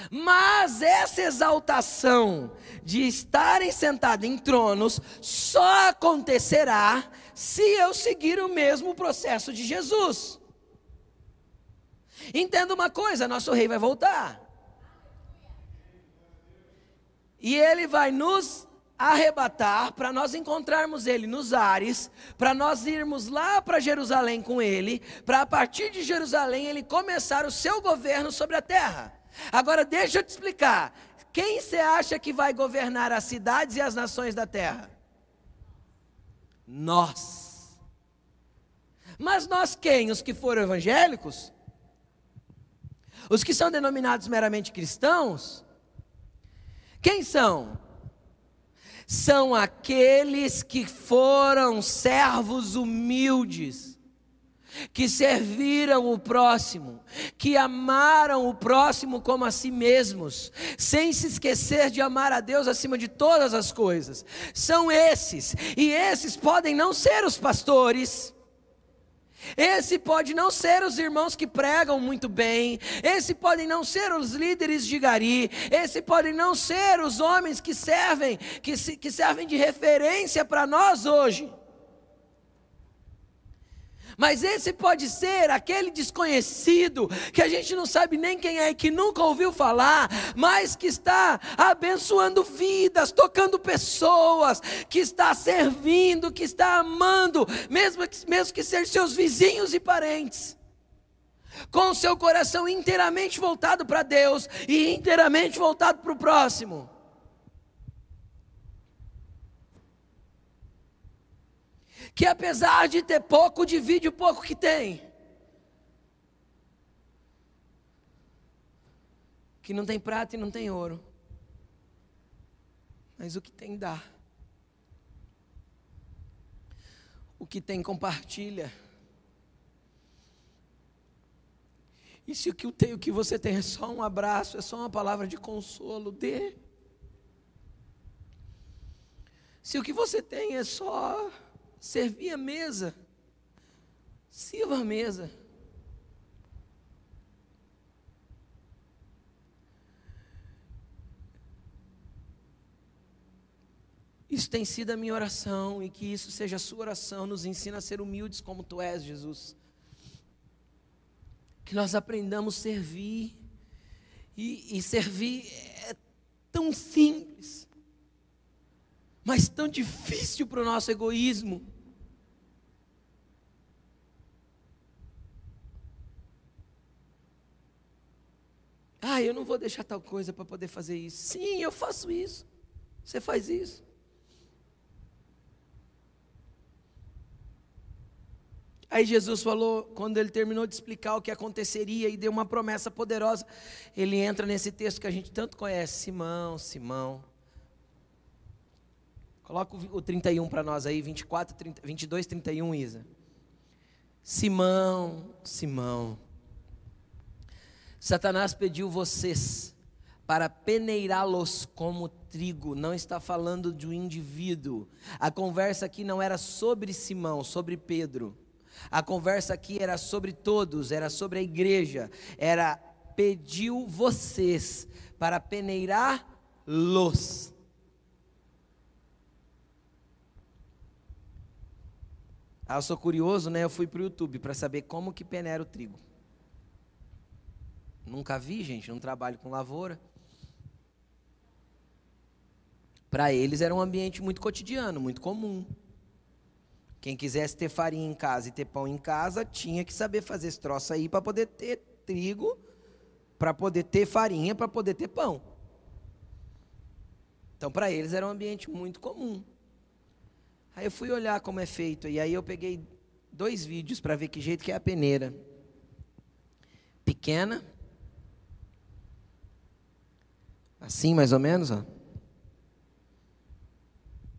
[0.09, 2.51] Mas essa exaltação
[2.83, 10.39] de estarem sentados em tronos só acontecerá se eu seguir o mesmo processo de Jesus.
[12.33, 14.39] Entenda uma coisa: nosso rei vai voltar.
[17.39, 23.59] E ele vai nos arrebatar para nós encontrarmos ele nos ares, para nós irmos lá
[23.59, 28.55] para Jerusalém com ele, para a partir de Jerusalém ele começar o seu governo sobre
[28.55, 29.20] a terra.
[29.51, 30.93] Agora deixa eu te explicar.
[31.33, 34.89] Quem você acha que vai governar as cidades e as nações da terra?
[36.67, 37.77] Nós.
[39.17, 40.11] Mas nós quem?
[40.11, 41.53] Os que foram evangélicos?
[43.29, 45.63] Os que são denominados meramente cristãos?
[47.01, 47.79] Quem são?
[49.07, 53.90] São aqueles que foram servos humildes
[54.93, 57.03] que serviram o próximo,
[57.37, 62.67] que amaram o próximo como a si mesmos, sem se esquecer de amar a Deus
[62.67, 64.25] acima de todas as coisas.
[64.53, 68.33] São esses, e esses podem não ser os pastores.
[69.57, 74.33] Esse pode não ser os irmãos que pregam muito bem, esse podem não ser os
[74.33, 79.47] líderes de Gari, esse podem não ser os homens que servem, que, se, que servem
[79.47, 81.51] de referência para nós hoje.
[84.21, 88.91] Mas esse pode ser aquele desconhecido que a gente não sabe nem quem é, que
[88.91, 96.75] nunca ouviu falar, mas que está abençoando vidas, tocando pessoas, que está servindo, que está
[96.75, 100.55] amando, mesmo que, mesmo que ser seus vizinhos e parentes.
[101.71, 106.90] Com o seu coração inteiramente voltado para Deus e inteiramente voltado para o próximo.
[112.13, 115.01] Que apesar de ter pouco, divide o pouco que tem.
[119.61, 121.03] Que não tem prata e não tem ouro,
[123.17, 124.01] mas o que tem dá.
[127.37, 128.71] O que tem, compartilha.
[132.27, 134.89] E se o que, o que você tem é só um abraço, é só uma
[134.89, 136.55] palavra de consolo, dê.
[139.61, 141.31] Se o que você tem é só
[141.81, 142.95] servir a mesa,
[144.29, 145.29] sirva a mesa.
[154.29, 157.27] Isso tem sido a minha oração e que isso seja a sua oração.
[157.27, 159.57] Nos ensina a ser humildes como tu és, Jesus.
[161.65, 163.35] Que nós aprendamos a servir.
[164.37, 165.45] E, e servir
[165.89, 165.95] é
[166.49, 167.67] tão simples,
[169.25, 171.61] mas tão difícil para o nosso egoísmo.
[179.21, 181.17] Ah, eu não vou deixar tal coisa para poder fazer isso.
[181.17, 182.45] Sim, eu faço isso.
[183.03, 183.83] Você faz isso.
[188.89, 192.91] Aí Jesus falou, quando ele terminou de explicar o que aconteceria e deu uma promessa
[192.91, 193.45] poderosa,
[193.95, 197.23] ele entra nesse texto que a gente tanto conhece: Simão, Simão.
[199.43, 203.05] Coloca o 31 para nós aí, 24, 30, 22, 31, Isa.
[204.23, 206.17] Simão, Simão.
[208.01, 209.75] Satanás pediu vocês
[210.25, 214.87] para peneirá-los como trigo, não está falando de um indivíduo.
[215.19, 218.35] A conversa aqui não era sobre Simão, sobre Pedro.
[218.89, 222.09] A conversa aqui era sobre todos, era sobre a igreja,
[222.39, 222.75] era
[223.15, 224.87] pediu vocês
[225.19, 227.53] para peneirar-los.
[232.67, 233.63] Ah, eu sou curioso, né?
[233.63, 235.99] Eu fui para o YouTube para saber como que peneira o trigo.
[238.05, 239.99] Nunca vi, gente, não trabalho com lavoura.
[243.09, 245.65] Para eles era um ambiente muito cotidiano, muito comum.
[247.01, 250.47] Quem quisesse ter farinha em casa e ter pão em casa, tinha que saber fazer
[250.47, 252.57] esse troço aí para poder ter trigo,
[253.39, 255.41] para poder ter farinha, para poder ter pão.
[257.57, 259.43] Então, para eles era um ambiente muito comum.
[260.75, 262.85] Aí eu fui olhar como é feito, e aí eu peguei
[263.31, 265.33] dois vídeos para ver que jeito que é a peneira.
[267.03, 267.63] Pequena,
[270.81, 271.85] assim mais ou menos, ó.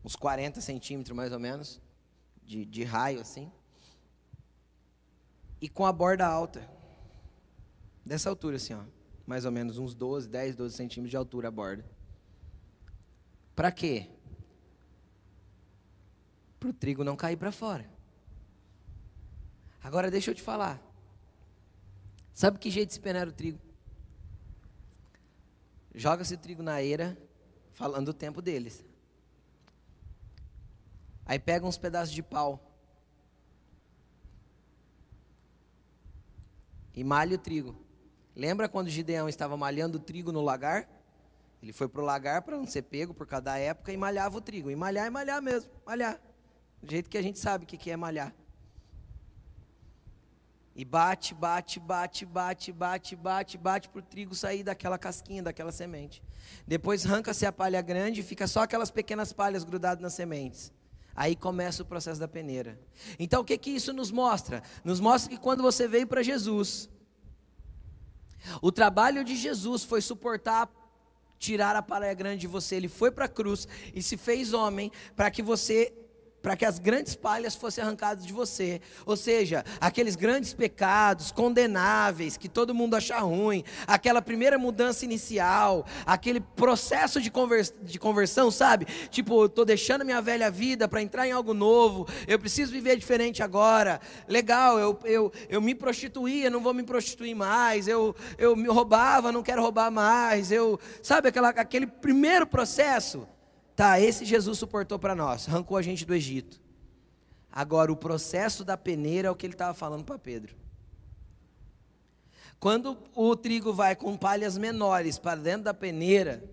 [0.05, 1.81] uns 40 centímetros mais ou menos
[2.45, 3.51] de, de raio assim.
[5.61, 6.69] E com a borda alta.
[8.05, 8.83] Dessa altura assim, ó.
[9.25, 11.85] Mais ou menos uns 12, 10, 12 centímetros de altura a borda.
[13.55, 14.11] Para quê?
[16.59, 17.89] Para o trigo não cair para fora.
[19.81, 20.83] Agora deixa eu te falar.
[22.35, 23.61] Sabe que jeito de se peneira o trigo?
[25.95, 27.19] Joga-se trigo na eira,
[27.73, 28.85] falando o tempo deles.
[31.25, 32.69] Aí pega uns pedaços de pau.
[36.95, 37.77] E malha o trigo.
[38.35, 40.89] Lembra quando Gideão estava malhando o trigo no lagar?
[41.63, 44.41] Ele foi para o lagar para não ser pego por cada época e malhava o
[44.41, 44.71] trigo.
[44.71, 46.21] E malhar é malhar mesmo, malhar.
[46.83, 48.35] Do jeito que a gente sabe o que é malhar.
[50.75, 55.71] E bate, bate, bate, bate, bate, bate, bate para o trigo sair daquela casquinha, daquela
[55.71, 56.23] semente.
[56.67, 60.73] Depois arranca-se a palha grande e fica só aquelas pequenas palhas grudadas nas sementes.
[61.15, 62.81] Aí começa o processo da peneira.
[63.19, 64.63] Então o que que isso nos mostra?
[64.83, 66.89] Nos mostra que quando você veio para Jesus,
[68.63, 70.71] o trabalho de Jesus foi suportar
[71.39, 72.77] tirar a palha grande de você.
[72.77, 75.93] Ele foi para a cruz e se fez homem para que você
[76.43, 78.81] para que as grandes palhas fossem arrancadas de você.
[79.07, 85.87] Ou seja, aqueles grandes pecados condenáveis que todo mundo acha ruim, aquela primeira mudança inicial,
[86.05, 88.87] aquele processo de, convers de conversão, sabe?
[89.09, 93.43] Tipo, estou deixando minha velha vida para entrar em algo novo, eu preciso viver diferente
[93.43, 94.01] agora.
[94.27, 99.31] Legal, eu, eu, eu me prostituía, não vou me prostituir mais, eu, eu me roubava,
[99.31, 103.27] não quero roubar mais, eu, sabe, aquela, aquele primeiro processo.
[103.75, 106.61] Tá, esse Jesus suportou para nós, arrancou a gente do Egito.
[107.51, 110.57] Agora, o processo da peneira é o que ele estava falando para Pedro.
[112.59, 116.45] Quando o trigo vai com palhas menores para dentro da peneira,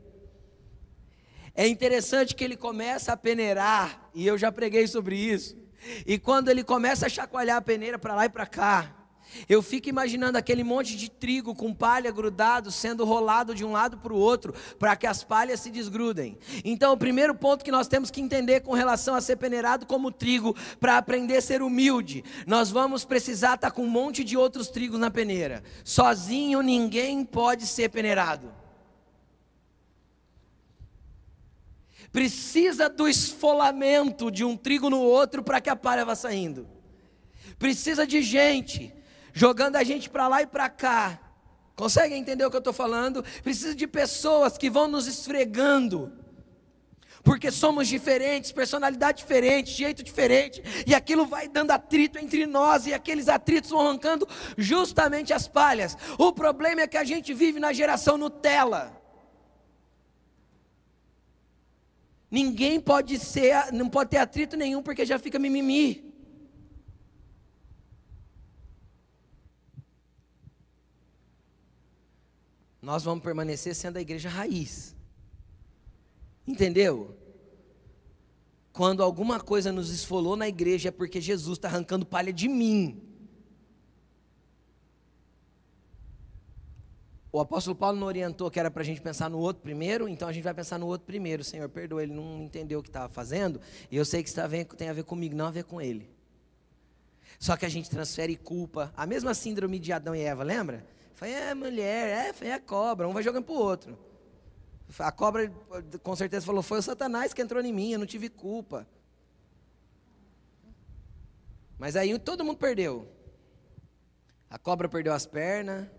[1.54, 5.56] é interessante que ele começa a peneirar, e eu já preguei sobre isso.
[6.06, 8.99] E quando ele começa a chacoalhar a peneira para lá e para cá,
[9.48, 13.98] eu fico imaginando aquele monte de trigo com palha grudado sendo rolado de um lado
[13.98, 16.38] para o outro, para que as palhas se desgrudem.
[16.64, 20.12] Então, o primeiro ponto que nós temos que entender com relação a ser peneirado como
[20.12, 24.38] trigo, para aprender a ser humilde, nós vamos precisar estar tá com um monte de
[24.38, 25.64] outros trigos na peneira.
[25.84, 28.60] Sozinho ninguém pode ser peneirado.
[32.12, 36.68] Precisa do esfolamento de um trigo no outro para que a palha vá saindo.
[37.60, 38.94] Precisa de gente
[39.34, 41.20] jogando a gente para lá e para cá.
[41.76, 43.24] Conseguem entender o que eu estou falando?
[43.42, 46.12] Precisa de pessoas que vão nos esfregando.
[47.24, 52.94] Porque somos diferentes, personalidade diferente, jeito diferente, e aquilo vai dando atrito entre nós, e
[52.94, 54.28] aqueles atritos vão arrancando
[54.58, 55.98] justamente as palhas.
[56.18, 58.98] O problema é que a gente vive na geração Nutella.
[62.32, 66.09] Ninguém pode ser, não pode ter atrito nenhum porque já fica mimimi.
[72.82, 74.96] Nós vamos permanecer sendo a igreja raiz.
[76.48, 77.16] Entendeu?
[78.72, 83.02] Quando alguma coisa nos esfolou na igreja é porque Jesus está arrancando palha de mim.
[87.32, 90.28] O apóstolo Paulo não orientou que era para a gente pensar no outro primeiro, então
[90.28, 91.44] a gente vai pensar no outro primeiro.
[91.44, 93.62] Senhor, perdoa, ele não entendeu o que estava fazendo,
[93.92, 94.42] e eu sei que isso
[94.76, 96.10] tem a ver comigo, não a ver com ele.
[97.38, 100.86] Só que a gente transfere culpa, a mesma síndrome de Adão e Eva, lembra?
[101.20, 104.00] Foi a mulher, é, foi a cobra, um vai jogando para o outro.
[104.98, 105.50] A cobra
[106.02, 108.88] com certeza falou: Foi o Satanás que entrou em mim, eu não tive culpa.
[111.78, 113.06] Mas aí todo mundo perdeu.
[114.50, 115.90] A cobra perdeu as pernas,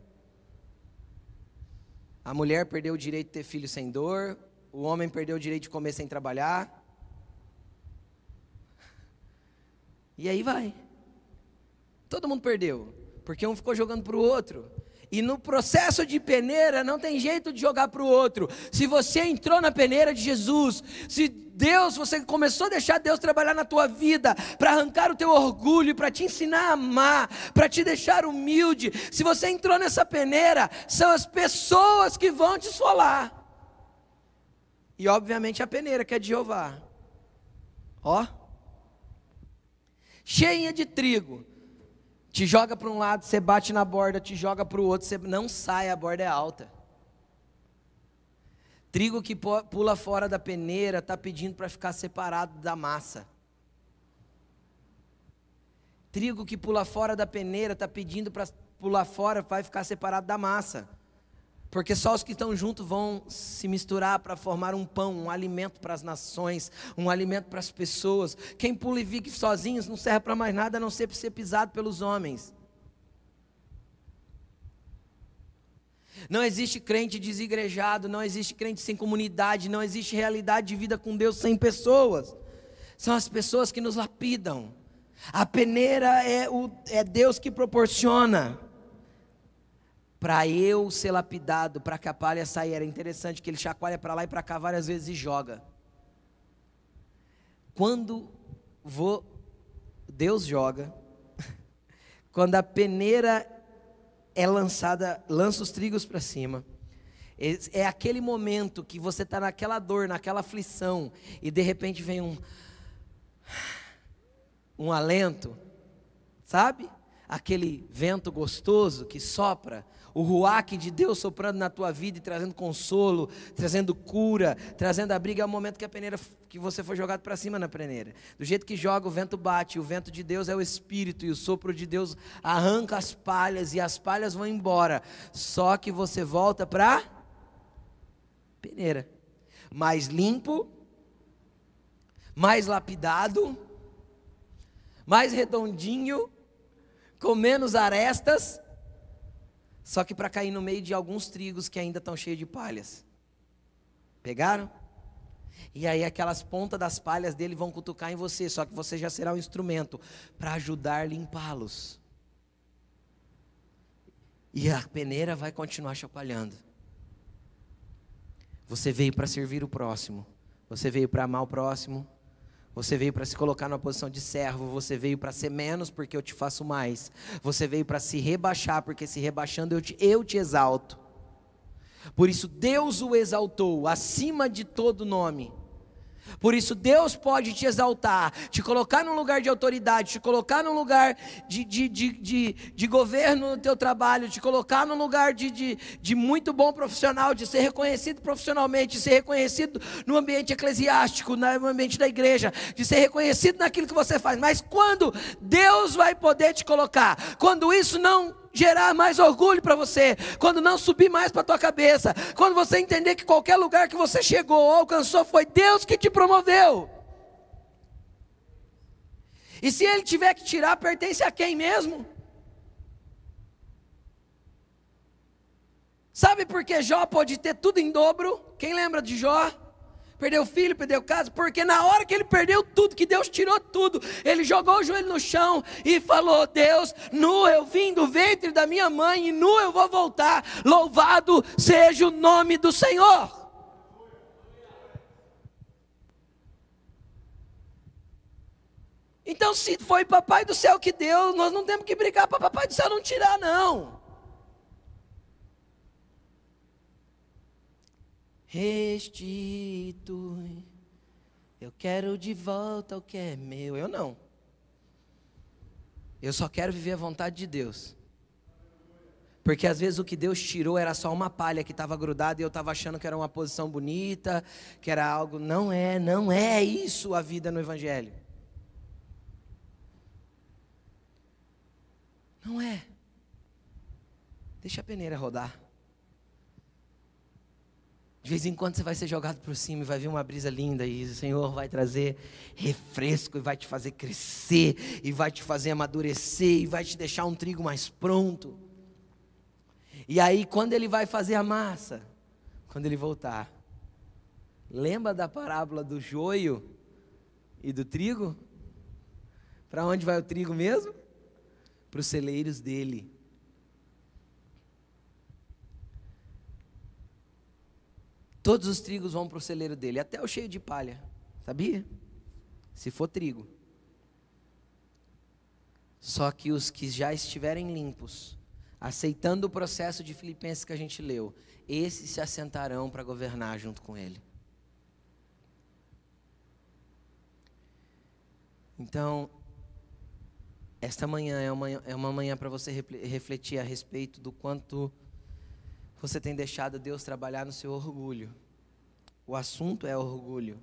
[2.25, 4.39] a mulher perdeu o direito de ter filho sem dor,
[4.73, 6.83] o homem perdeu o direito de comer sem trabalhar.
[10.17, 10.75] E aí vai.
[12.09, 14.80] Todo mundo perdeu, porque um ficou jogando para o outro.
[15.13, 18.49] E no processo de peneira não tem jeito de jogar para o outro.
[18.71, 23.55] Se você entrou na peneira de Jesus, se Deus, você começou a deixar Deus trabalhar
[23.55, 27.85] na tua vida, para arrancar o teu orgulho, para te ensinar a amar, para te
[27.85, 28.91] deixar humilde.
[29.13, 33.35] Se você entrou nessa peneira, são as pessoas que vão te esfolar.
[34.99, 36.79] E obviamente a peneira que é de Jeová.
[38.03, 38.27] Ó.
[40.25, 41.45] Cheia de trigo.
[42.31, 45.19] Te joga para um lado, você bate na borda, te joga para o outro, você
[45.19, 46.71] não sai, a borda é alta.
[48.93, 53.27] Trigo que pula fora da peneira está pedindo para ficar separado da massa.
[56.11, 58.49] Trigo que pula fora da peneira está pedindo para
[58.81, 60.89] pular fora, vai ficar separado da massa.
[61.71, 65.79] Porque só os que estão juntos vão se misturar para formar um pão, um alimento
[65.79, 68.37] para as nações, um alimento para as pessoas.
[68.59, 71.31] Quem pula e vive sozinhos não serve para mais nada a não ser para ser
[71.31, 72.53] pisado pelos homens.
[76.29, 81.17] Não existe crente desigrejado, não existe crente sem comunidade, não existe realidade de vida com
[81.17, 82.37] Deus sem pessoas.
[82.99, 84.75] São as pessoas que nos lapidam.
[85.33, 88.59] A peneira é, o, é Deus que proporciona
[90.21, 92.77] para eu ser lapidado, para que a palha saia.
[92.77, 95.63] Era interessante que ele chacoalha para lá e para cá várias vezes e joga.
[97.75, 98.31] Quando
[98.85, 99.25] vou,
[100.07, 100.95] Deus joga,
[102.31, 103.51] quando a peneira
[104.35, 106.63] é lançada, lança os trigos para cima.
[107.73, 111.11] É aquele momento que você está naquela dor, naquela aflição,
[111.41, 112.37] e de repente vem um,
[114.79, 115.57] um alento,
[116.45, 116.91] sabe?
[117.27, 122.55] Aquele vento gostoso que sopra, o ruaque de Deus soprando na tua vida e trazendo
[122.55, 127.21] consolo, trazendo cura, trazendo abrigo, é o momento que a peneira que você foi jogado
[127.21, 128.13] para cima na peneira.
[128.39, 131.31] Do jeito que joga, o vento bate, o vento de Deus é o espírito e
[131.31, 135.03] o sopro de Deus arranca as palhas e as palhas vão embora.
[135.33, 137.05] Só que você volta para
[138.61, 139.09] peneira.
[139.73, 140.69] Mais limpo,
[142.35, 143.57] mais lapidado,
[145.07, 146.29] mais redondinho,
[147.21, 148.60] com menos arestas
[149.91, 153.05] só que para cair no meio de alguns trigos que ainda estão cheios de palhas.
[154.23, 154.71] Pegaram?
[155.75, 159.11] E aí aquelas pontas das palhas dele vão cutucar em você, só que você já
[159.11, 160.01] será um instrumento
[160.39, 161.99] para ajudar a limpá-los.
[164.55, 166.55] E a peneira vai continuar chacoalhando.
[168.69, 170.25] Você veio para servir o próximo.
[170.69, 172.07] Você veio para amar o próximo.
[172.75, 176.17] Você veio para se colocar numa posição de servo, você veio para ser menos porque
[176.17, 177.11] eu te faço mais.
[177.43, 180.99] Você veio para se rebaixar porque se rebaixando eu te, eu te exalto.
[182.15, 185.53] Por isso Deus o exaltou acima de todo nome.
[186.39, 190.75] Por isso, Deus pode te exaltar, te colocar num lugar de autoridade, te colocar num
[190.75, 191.17] lugar
[191.49, 195.79] de, de, de, de, de governo no teu trabalho, te colocar num lugar de, de,
[196.01, 201.67] de muito bom profissional, de ser reconhecido profissionalmente, de ser reconhecido no ambiente eclesiástico, no
[201.67, 204.39] ambiente da igreja, de ser reconhecido naquilo que você faz.
[204.39, 210.17] Mas quando Deus vai poder te colocar, quando isso não gerar mais orgulho para você,
[210.39, 214.23] quando não subir mais para tua cabeça, quando você entender que qualquer lugar que você
[214.23, 216.91] chegou ou alcançou foi Deus que te promoveu.
[219.63, 222.07] E se ele tiver que tirar, pertence a quem mesmo?
[226.13, 228.45] Sabe por que Jó pode ter tudo em dobro?
[228.59, 229.51] Quem lembra de Jó?
[230.21, 234.03] Perdeu filho, perdeu casa, porque na hora que ele perdeu tudo, que Deus tirou tudo,
[234.23, 238.67] ele jogou o joelho no chão e falou: Deus, nu eu vim do ventre da
[238.67, 240.45] minha mãe e nu eu vou voltar.
[240.63, 243.41] Louvado seja o nome do Senhor.
[249.25, 252.67] Então, se foi Papai do céu que deu, nós não temos que brigar para Papai
[252.67, 254.00] do céu não tirar, não.
[258.53, 260.03] Restitui.
[261.61, 263.77] Eu quero de volta o que é meu.
[263.77, 264.17] Eu não.
[266.21, 267.95] Eu só quero viver a vontade de Deus.
[269.45, 272.45] Porque às vezes o que Deus tirou era só uma palha que estava grudada e
[272.45, 274.43] eu estava achando que era uma posição bonita,
[274.81, 275.39] que era algo.
[275.39, 278.13] Não é, não é isso a vida no Evangelho.
[282.45, 282.83] Não é.
[284.61, 285.70] Deixa a peneira rodar.
[288.23, 290.51] De vez em quando você vai ser jogado por cima e vai vir uma brisa
[290.51, 292.17] linda e o Senhor vai trazer
[292.55, 297.25] refresco e vai te fazer crescer e vai te fazer amadurecer e vai te deixar
[297.25, 298.59] um trigo mais pronto.
[300.07, 302.03] E aí quando ele vai fazer a massa,
[302.69, 303.51] quando ele voltar,
[304.71, 306.63] lembra da parábola do joio
[307.63, 308.37] e do trigo?
[309.71, 310.95] Para onde vai o trigo mesmo?
[311.91, 313.11] Para os celeiros dele.
[318.43, 321.03] Todos os trigos vão para o celeiro dele, até o cheio de palha.
[321.45, 321.85] Sabia?
[322.75, 323.47] Se for trigo.
[326.01, 328.39] Só que os que já estiverem limpos,
[328.81, 331.35] aceitando o processo de Filipenses que a gente leu,
[331.69, 334.21] esses se assentarão para governar junto com ele.
[338.79, 339.29] Então,
[340.81, 344.91] esta manhã é uma, é uma manhã para você refletir a respeito do quanto
[346.01, 348.35] você tem deixado Deus trabalhar no seu orgulho.
[349.27, 350.61] O assunto é orgulho.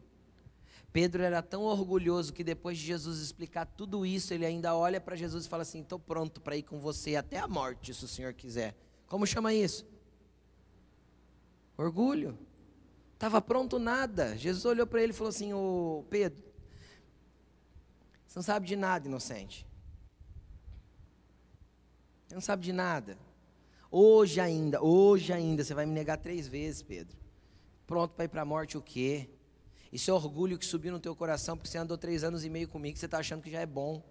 [0.91, 5.15] Pedro era tão orgulhoso que depois de Jesus explicar tudo isso, ele ainda olha para
[5.15, 8.07] Jesus e fala assim: Estou pronto para ir com você até a morte, se o
[8.07, 8.75] Senhor quiser.
[9.05, 9.85] Como chama isso?
[11.77, 12.37] Orgulho.
[13.13, 14.35] Estava pronto nada.
[14.37, 16.43] Jesus olhou para ele e falou assim: Ô Pedro,
[18.25, 19.67] você não sabe de nada, inocente.
[22.27, 23.17] Você não sabe de nada.
[23.89, 27.17] Hoje ainda, hoje ainda, você vai me negar três vezes, Pedro.
[27.85, 29.29] Pronto para ir para a morte o quê?
[29.91, 32.67] Isso é orgulho que subiu no teu coração porque você andou três anos e meio
[32.67, 34.03] comigo, você está achando que já é bom.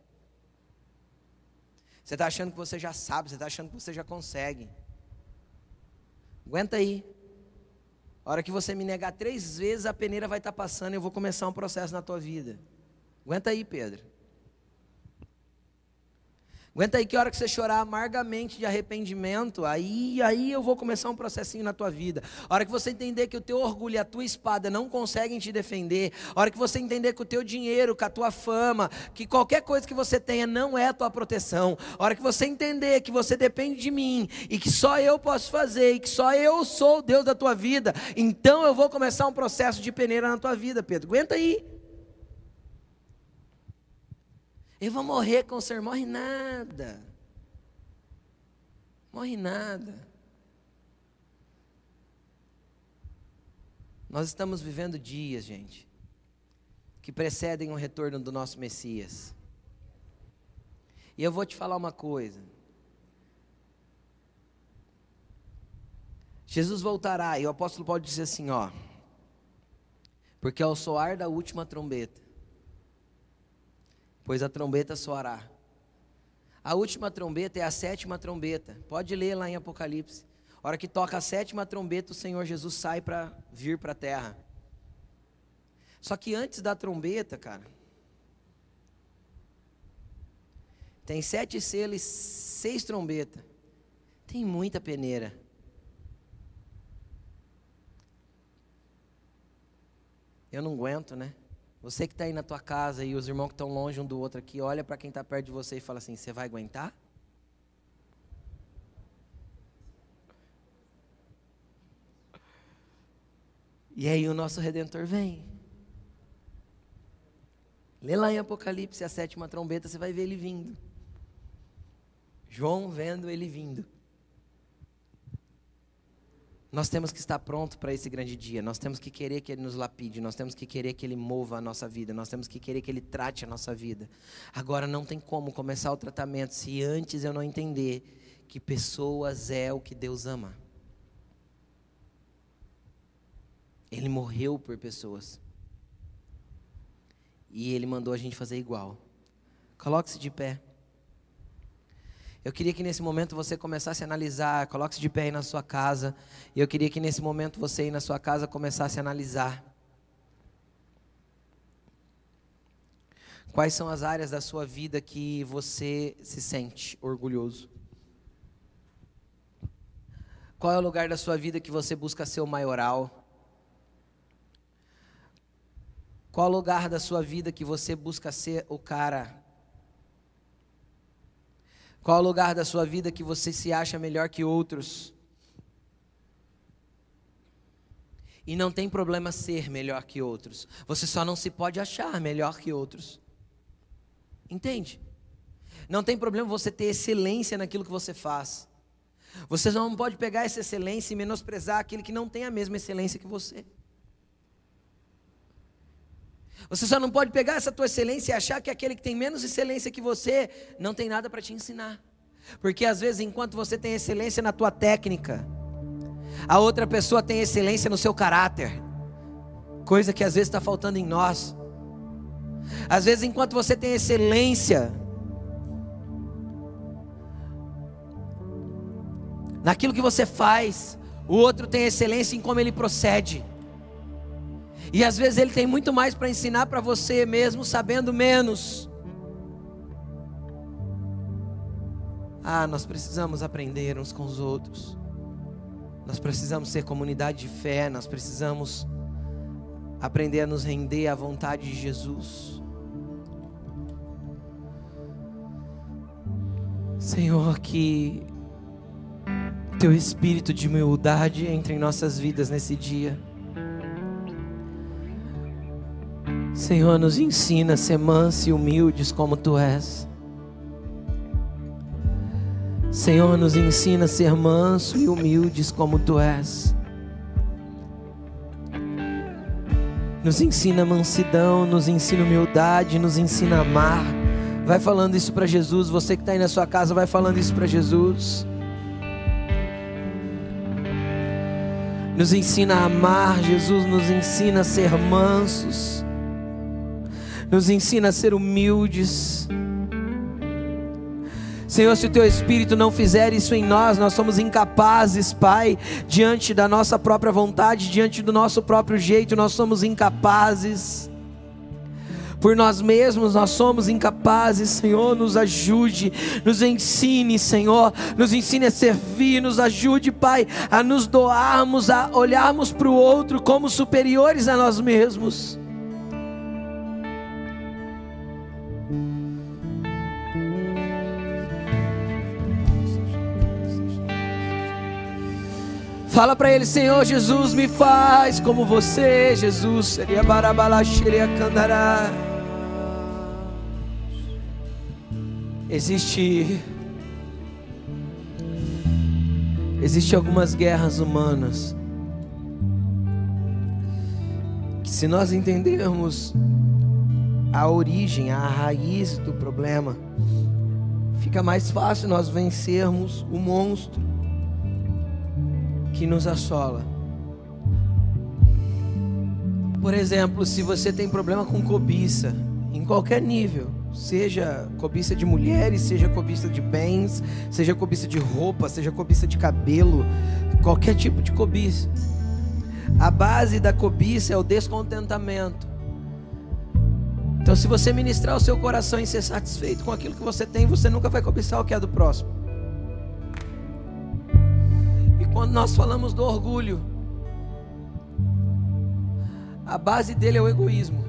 [2.02, 4.68] Você está achando que você já sabe, você está achando que você já consegue.
[6.46, 7.04] Aguenta aí.
[8.24, 10.96] A hora que você me negar três vezes, a peneira vai estar tá passando e
[10.96, 12.58] eu vou começar um processo na tua vida.
[13.24, 14.04] Aguenta aí, Pedro.
[16.76, 20.76] Aguenta aí que a hora que você chorar amargamente de arrependimento, aí, aí eu vou
[20.76, 22.22] começar um processinho na tua vida.
[22.50, 25.38] A hora que você entender que o teu orgulho e a tua espada não conseguem
[25.38, 28.90] te defender, a hora que você entender que o teu dinheiro, que a tua fama,
[29.14, 32.44] que qualquer coisa que você tenha não é a tua proteção, a hora que você
[32.44, 36.34] entender que você depende de mim e que só eu posso fazer e que só
[36.34, 40.28] eu sou o Deus da tua vida, então eu vou começar um processo de peneira
[40.28, 41.08] na tua vida, Pedro.
[41.08, 41.75] Aguenta aí.
[44.80, 45.82] Eu vou morrer com o Senhor.
[45.82, 47.02] Morre nada.
[49.12, 50.06] Morre nada.
[54.08, 55.88] Nós estamos vivendo dias, gente,
[57.02, 59.34] que precedem o retorno do nosso Messias.
[61.16, 62.40] E eu vou te falar uma coisa.
[66.46, 68.70] Jesus voltará, e o apóstolo pode dizer assim, ó,
[70.40, 72.25] porque ao soar da última trombeta,
[74.26, 75.48] pois a trombeta soará.
[76.62, 78.76] A última trombeta é a sétima trombeta.
[78.88, 80.24] Pode ler lá em Apocalipse.
[80.60, 83.94] A hora que toca a sétima trombeta, o Senhor Jesus sai para vir para a
[83.94, 84.36] terra.
[86.00, 87.64] Só que antes da trombeta, cara,
[91.04, 93.44] tem sete selos, seis trombetas.
[94.26, 95.32] Tem muita peneira.
[100.50, 101.32] Eu não aguento, né?
[101.86, 104.18] Você que está aí na tua casa e os irmãos que estão longe um do
[104.18, 106.92] outro aqui, olha para quem está perto de você e fala assim: você vai aguentar?
[113.94, 115.44] E aí o nosso Redentor vem.
[118.02, 120.76] Lê lá em Apocalipse a sétima trombeta, você vai ver ele vindo.
[122.48, 123.86] João vendo ele vindo.
[126.76, 128.60] Nós temos que estar pronto para esse grande dia.
[128.60, 130.20] Nós temos que querer que Ele nos lapide.
[130.20, 132.12] Nós temos que querer que Ele mova a nossa vida.
[132.12, 134.06] Nós temos que querer que Ele trate a nossa vida.
[134.52, 138.02] Agora, não tem como começar o tratamento se antes eu não entender
[138.46, 140.54] que pessoas é o que Deus ama.
[143.90, 145.40] Ele morreu por pessoas.
[147.48, 148.98] E Ele mandou a gente fazer igual.
[149.78, 150.60] Coloque-se de pé.
[152.46, 155.64] Eu queria que nesse momento você começasse a analisar, coloque-se de pé aí na sua
[155.64, 156.14] casa.
[156.54, 159.64] E eu queria que nesse momento você aí na sua casa começasse a analisar.
[163.50, 167.68] Quais são as áreas da sua vida que você se sente orgulhoso?
[170.56, 173.26] Qual é o lugar da sua vida que você busca ser o maioral?
[176.30, 179.44] Qual o lugar da sua vida que você busca ser o cara
[182.06, 185.12] qual o lugar da sua vida que você se acha melhor que outros?
[188.46, 190.68] E não tem problema ser melhor que outros.
[190.86, 193.20] Você só não se pode achar melhor que outros.
[194.48, 195.00] Entende?
[195.88, 198.68] Não tem problema você ter excelência naquilo que você faz.
[199.48, 203.18] Você não pode pegar essa excelência e menosprezar aquele que não tem a mesma excelência
[203.18, 203.66] que você.
[206.68, 209.44] Você só não pode pegar essa tua excelência e achar que aquele que tem menos
[209.44, 212.00] excelência que você não tem nada para te ensinar.
[212.60, 215.46] Porque às vezes, enquanto você tem excelência na tua técnica,
[216.48, 218.82] a outra pessoa tem excelência no seu caráter,
[219.84, 221.56] coisa que às vezes está faltando em nós.
[222.88, 224.92] Às vezes, enquanto você tem excelência
[229.62, 230.98] naquilo que você faz,
[231.28, 233.44] o outro tem excelência em como ele procede.
[234.96, 238.88] E às vezes ele tem muito mais para ensinar para você mesmo sabendo menos.
[242.42, 244.96] Ah, nós precisamos aprender uns com os outros.
[246.06, 248.86] Nós precisamos ser comunidade de fé, nós precisamos
[250.00, 252.62] aprender a nos render à vontade de Jesus.
[256.98, 258.26] Senhor, que
[259.78, 263.35] teu espírito de humildade entre em nossas vidas nesse dia.
[266.56, 270.08] Senhor, nos ensina a ser mansos e humildes como tu és.
[272.90, 276.74] Senhor, nos ensina a ser manso e humildes como tu és.
[280.24, 284.02] Nos ensina mansidão, nos ensina humildade, nos ensina amar.
[284.64, 285.90] Vai falando isso para Jesus.
[285.90, 288.46] Você que está aí na sua casa, vai falando isso para Jesus.
[292.16, 296.05] Nos ensina a amar, Jesus nos ensina a ser mansos
[297.50, 299.48] nos ensina a ser humildes.
[301.68, 305.76] Senhor, se o teu Espírito não fizer isso em nós, nós somos incapazes, Pai,
[306.06, 311.10] diante da nossa própria vontade, diante do nosso próprio jeito, nós somos incapazes.
[312.40, 316.12] Por nós mesmos nós somos incapazes, Senhor, nos ajude,
[316.44, 322.70] nos ensine, Senhor, nos ensine a servir, nos ajude, Pai, a nos doarmos, a olharmos
[322.70, 325.58] para o outro como superiores a nós mesmos.
[336.16, 339.84] Fala para ele, Senhor Jesus, me faz como você, Jesus.
[339.84, 342.10] Seria barabalaxeria candará.
[345.68, 346.58] Existe
[349.82, 351.76] Existe algumas guerras humanas
[354.82, 356.32] que se nós entendermos
[357.52, 359.94] a origem, a raiz do problema,
[361.20, 364.16] fica mais fácil nós vencermos o monstro
[365.96, 366.84] que nos assola.
[369.80, 372.34] Por exemplo, se você tem problema com cobiça,
[372.72, 378.68] em qualquer nível, seja cobiça de mulheres, seja cobiça de bens, seja cobiça de roupa,
[378.68, 380.04] seja cobiça de cabelo,
[380.62, 381.88] qualquer tipo de cobiça.
[382.98, 385.66] A base da cobiça é o descontentamento.
[387.40, 390.66] Então, se você ministrar o seu coração e ser satisfeito com aquilo que você tem,
[390.66, 392.45] você nunca vai cobiçar o que é do próximo.
[395.36, 396.80] Quando nós falamos do orgulho,
[399.66, 401.04] a base dele é o egoísmo.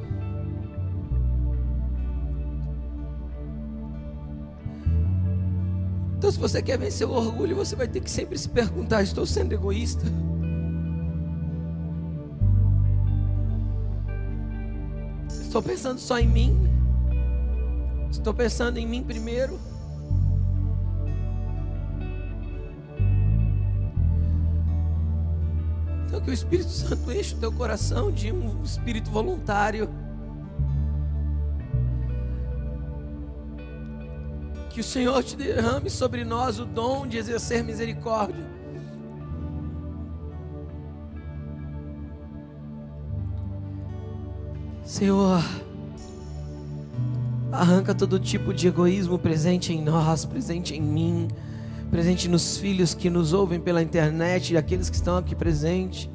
[6.17, 9.25] Então, se você quer vencer o orgulho, você vai ter que sempre se perguntar: estou
[9.25, 10.03] sendo egoísta?
[15.30, 16.67] Estou pensando só em mim?
[18.11, 19.57] Estou pensando em mim primeiro?
[26.22, 29.89] Que o Espírito Santo enche o teu coração de um espírito voluntário.
[34.70, 38.45] Que o Senhor te derrame sobre nós o dom de exercer misericórdia.
[44.84, 45.43] Senhor,
[47.51, 51.28] arranca todo tipo de egoísmo presente em nós, presente em mim,
[51.90, 56.10] presente nos filhos que nos ouvem pela internet e aqueles que estão aqui presentes.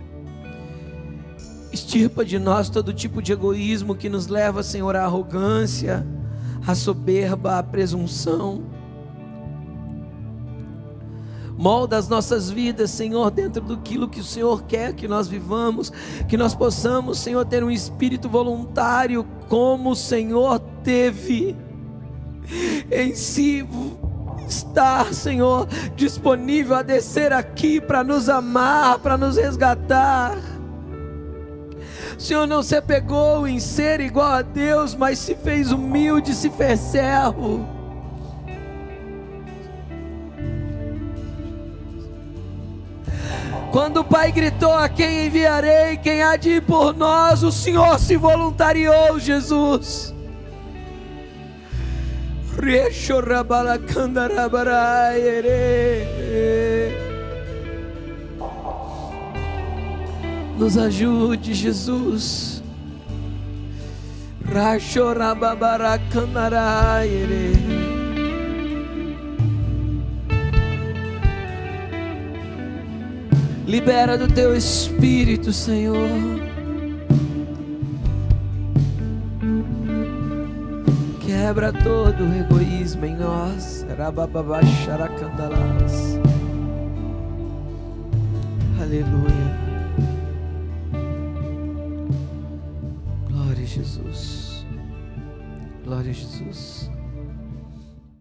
[1.73, 6.07] Estirpa de nós todo tipo de egoísmo que nos leva, Senhor, à arrogância
[6.67, 8.63] a soberba, a presunção.
[11.57, 15.93] Molda as nossas vidas, Senhor, dentro do que o Senhor quer que nós vivamos,
[16.29, 21.57] que nós possamos, Senhor, ter um espírito voluntário como o Senhor teve
[22.91, 23.67] em si
[24.53, 30.37] estar, Senhor, disponível a descer aqui para nos amar, para nos resgatar.
[32.19, 36.79] Senhor não se apegou em ser igual a Deus, mas se fez humilde, se fez
[36.79, 37.67] servo.
[43.73, 45.97] Quando o Pai gritou: A quem enviarei?
[45.97, 47.43] Quem há de ir por nós?
[47.43, 50.15] O Senhor se voluntariou, Jesus.
[60.59, 62.63] Nos ajude, Jesus.
[73.67, 76.42] Libera do teu espírito, Senhor.
[81.43, 83.85] Quebra todo o egoísmo em nós.
[88.81, 89.53] Aleluia.
[93.67, 94.65] Jesus.
[95.85, 96.92] Glória a Jesus.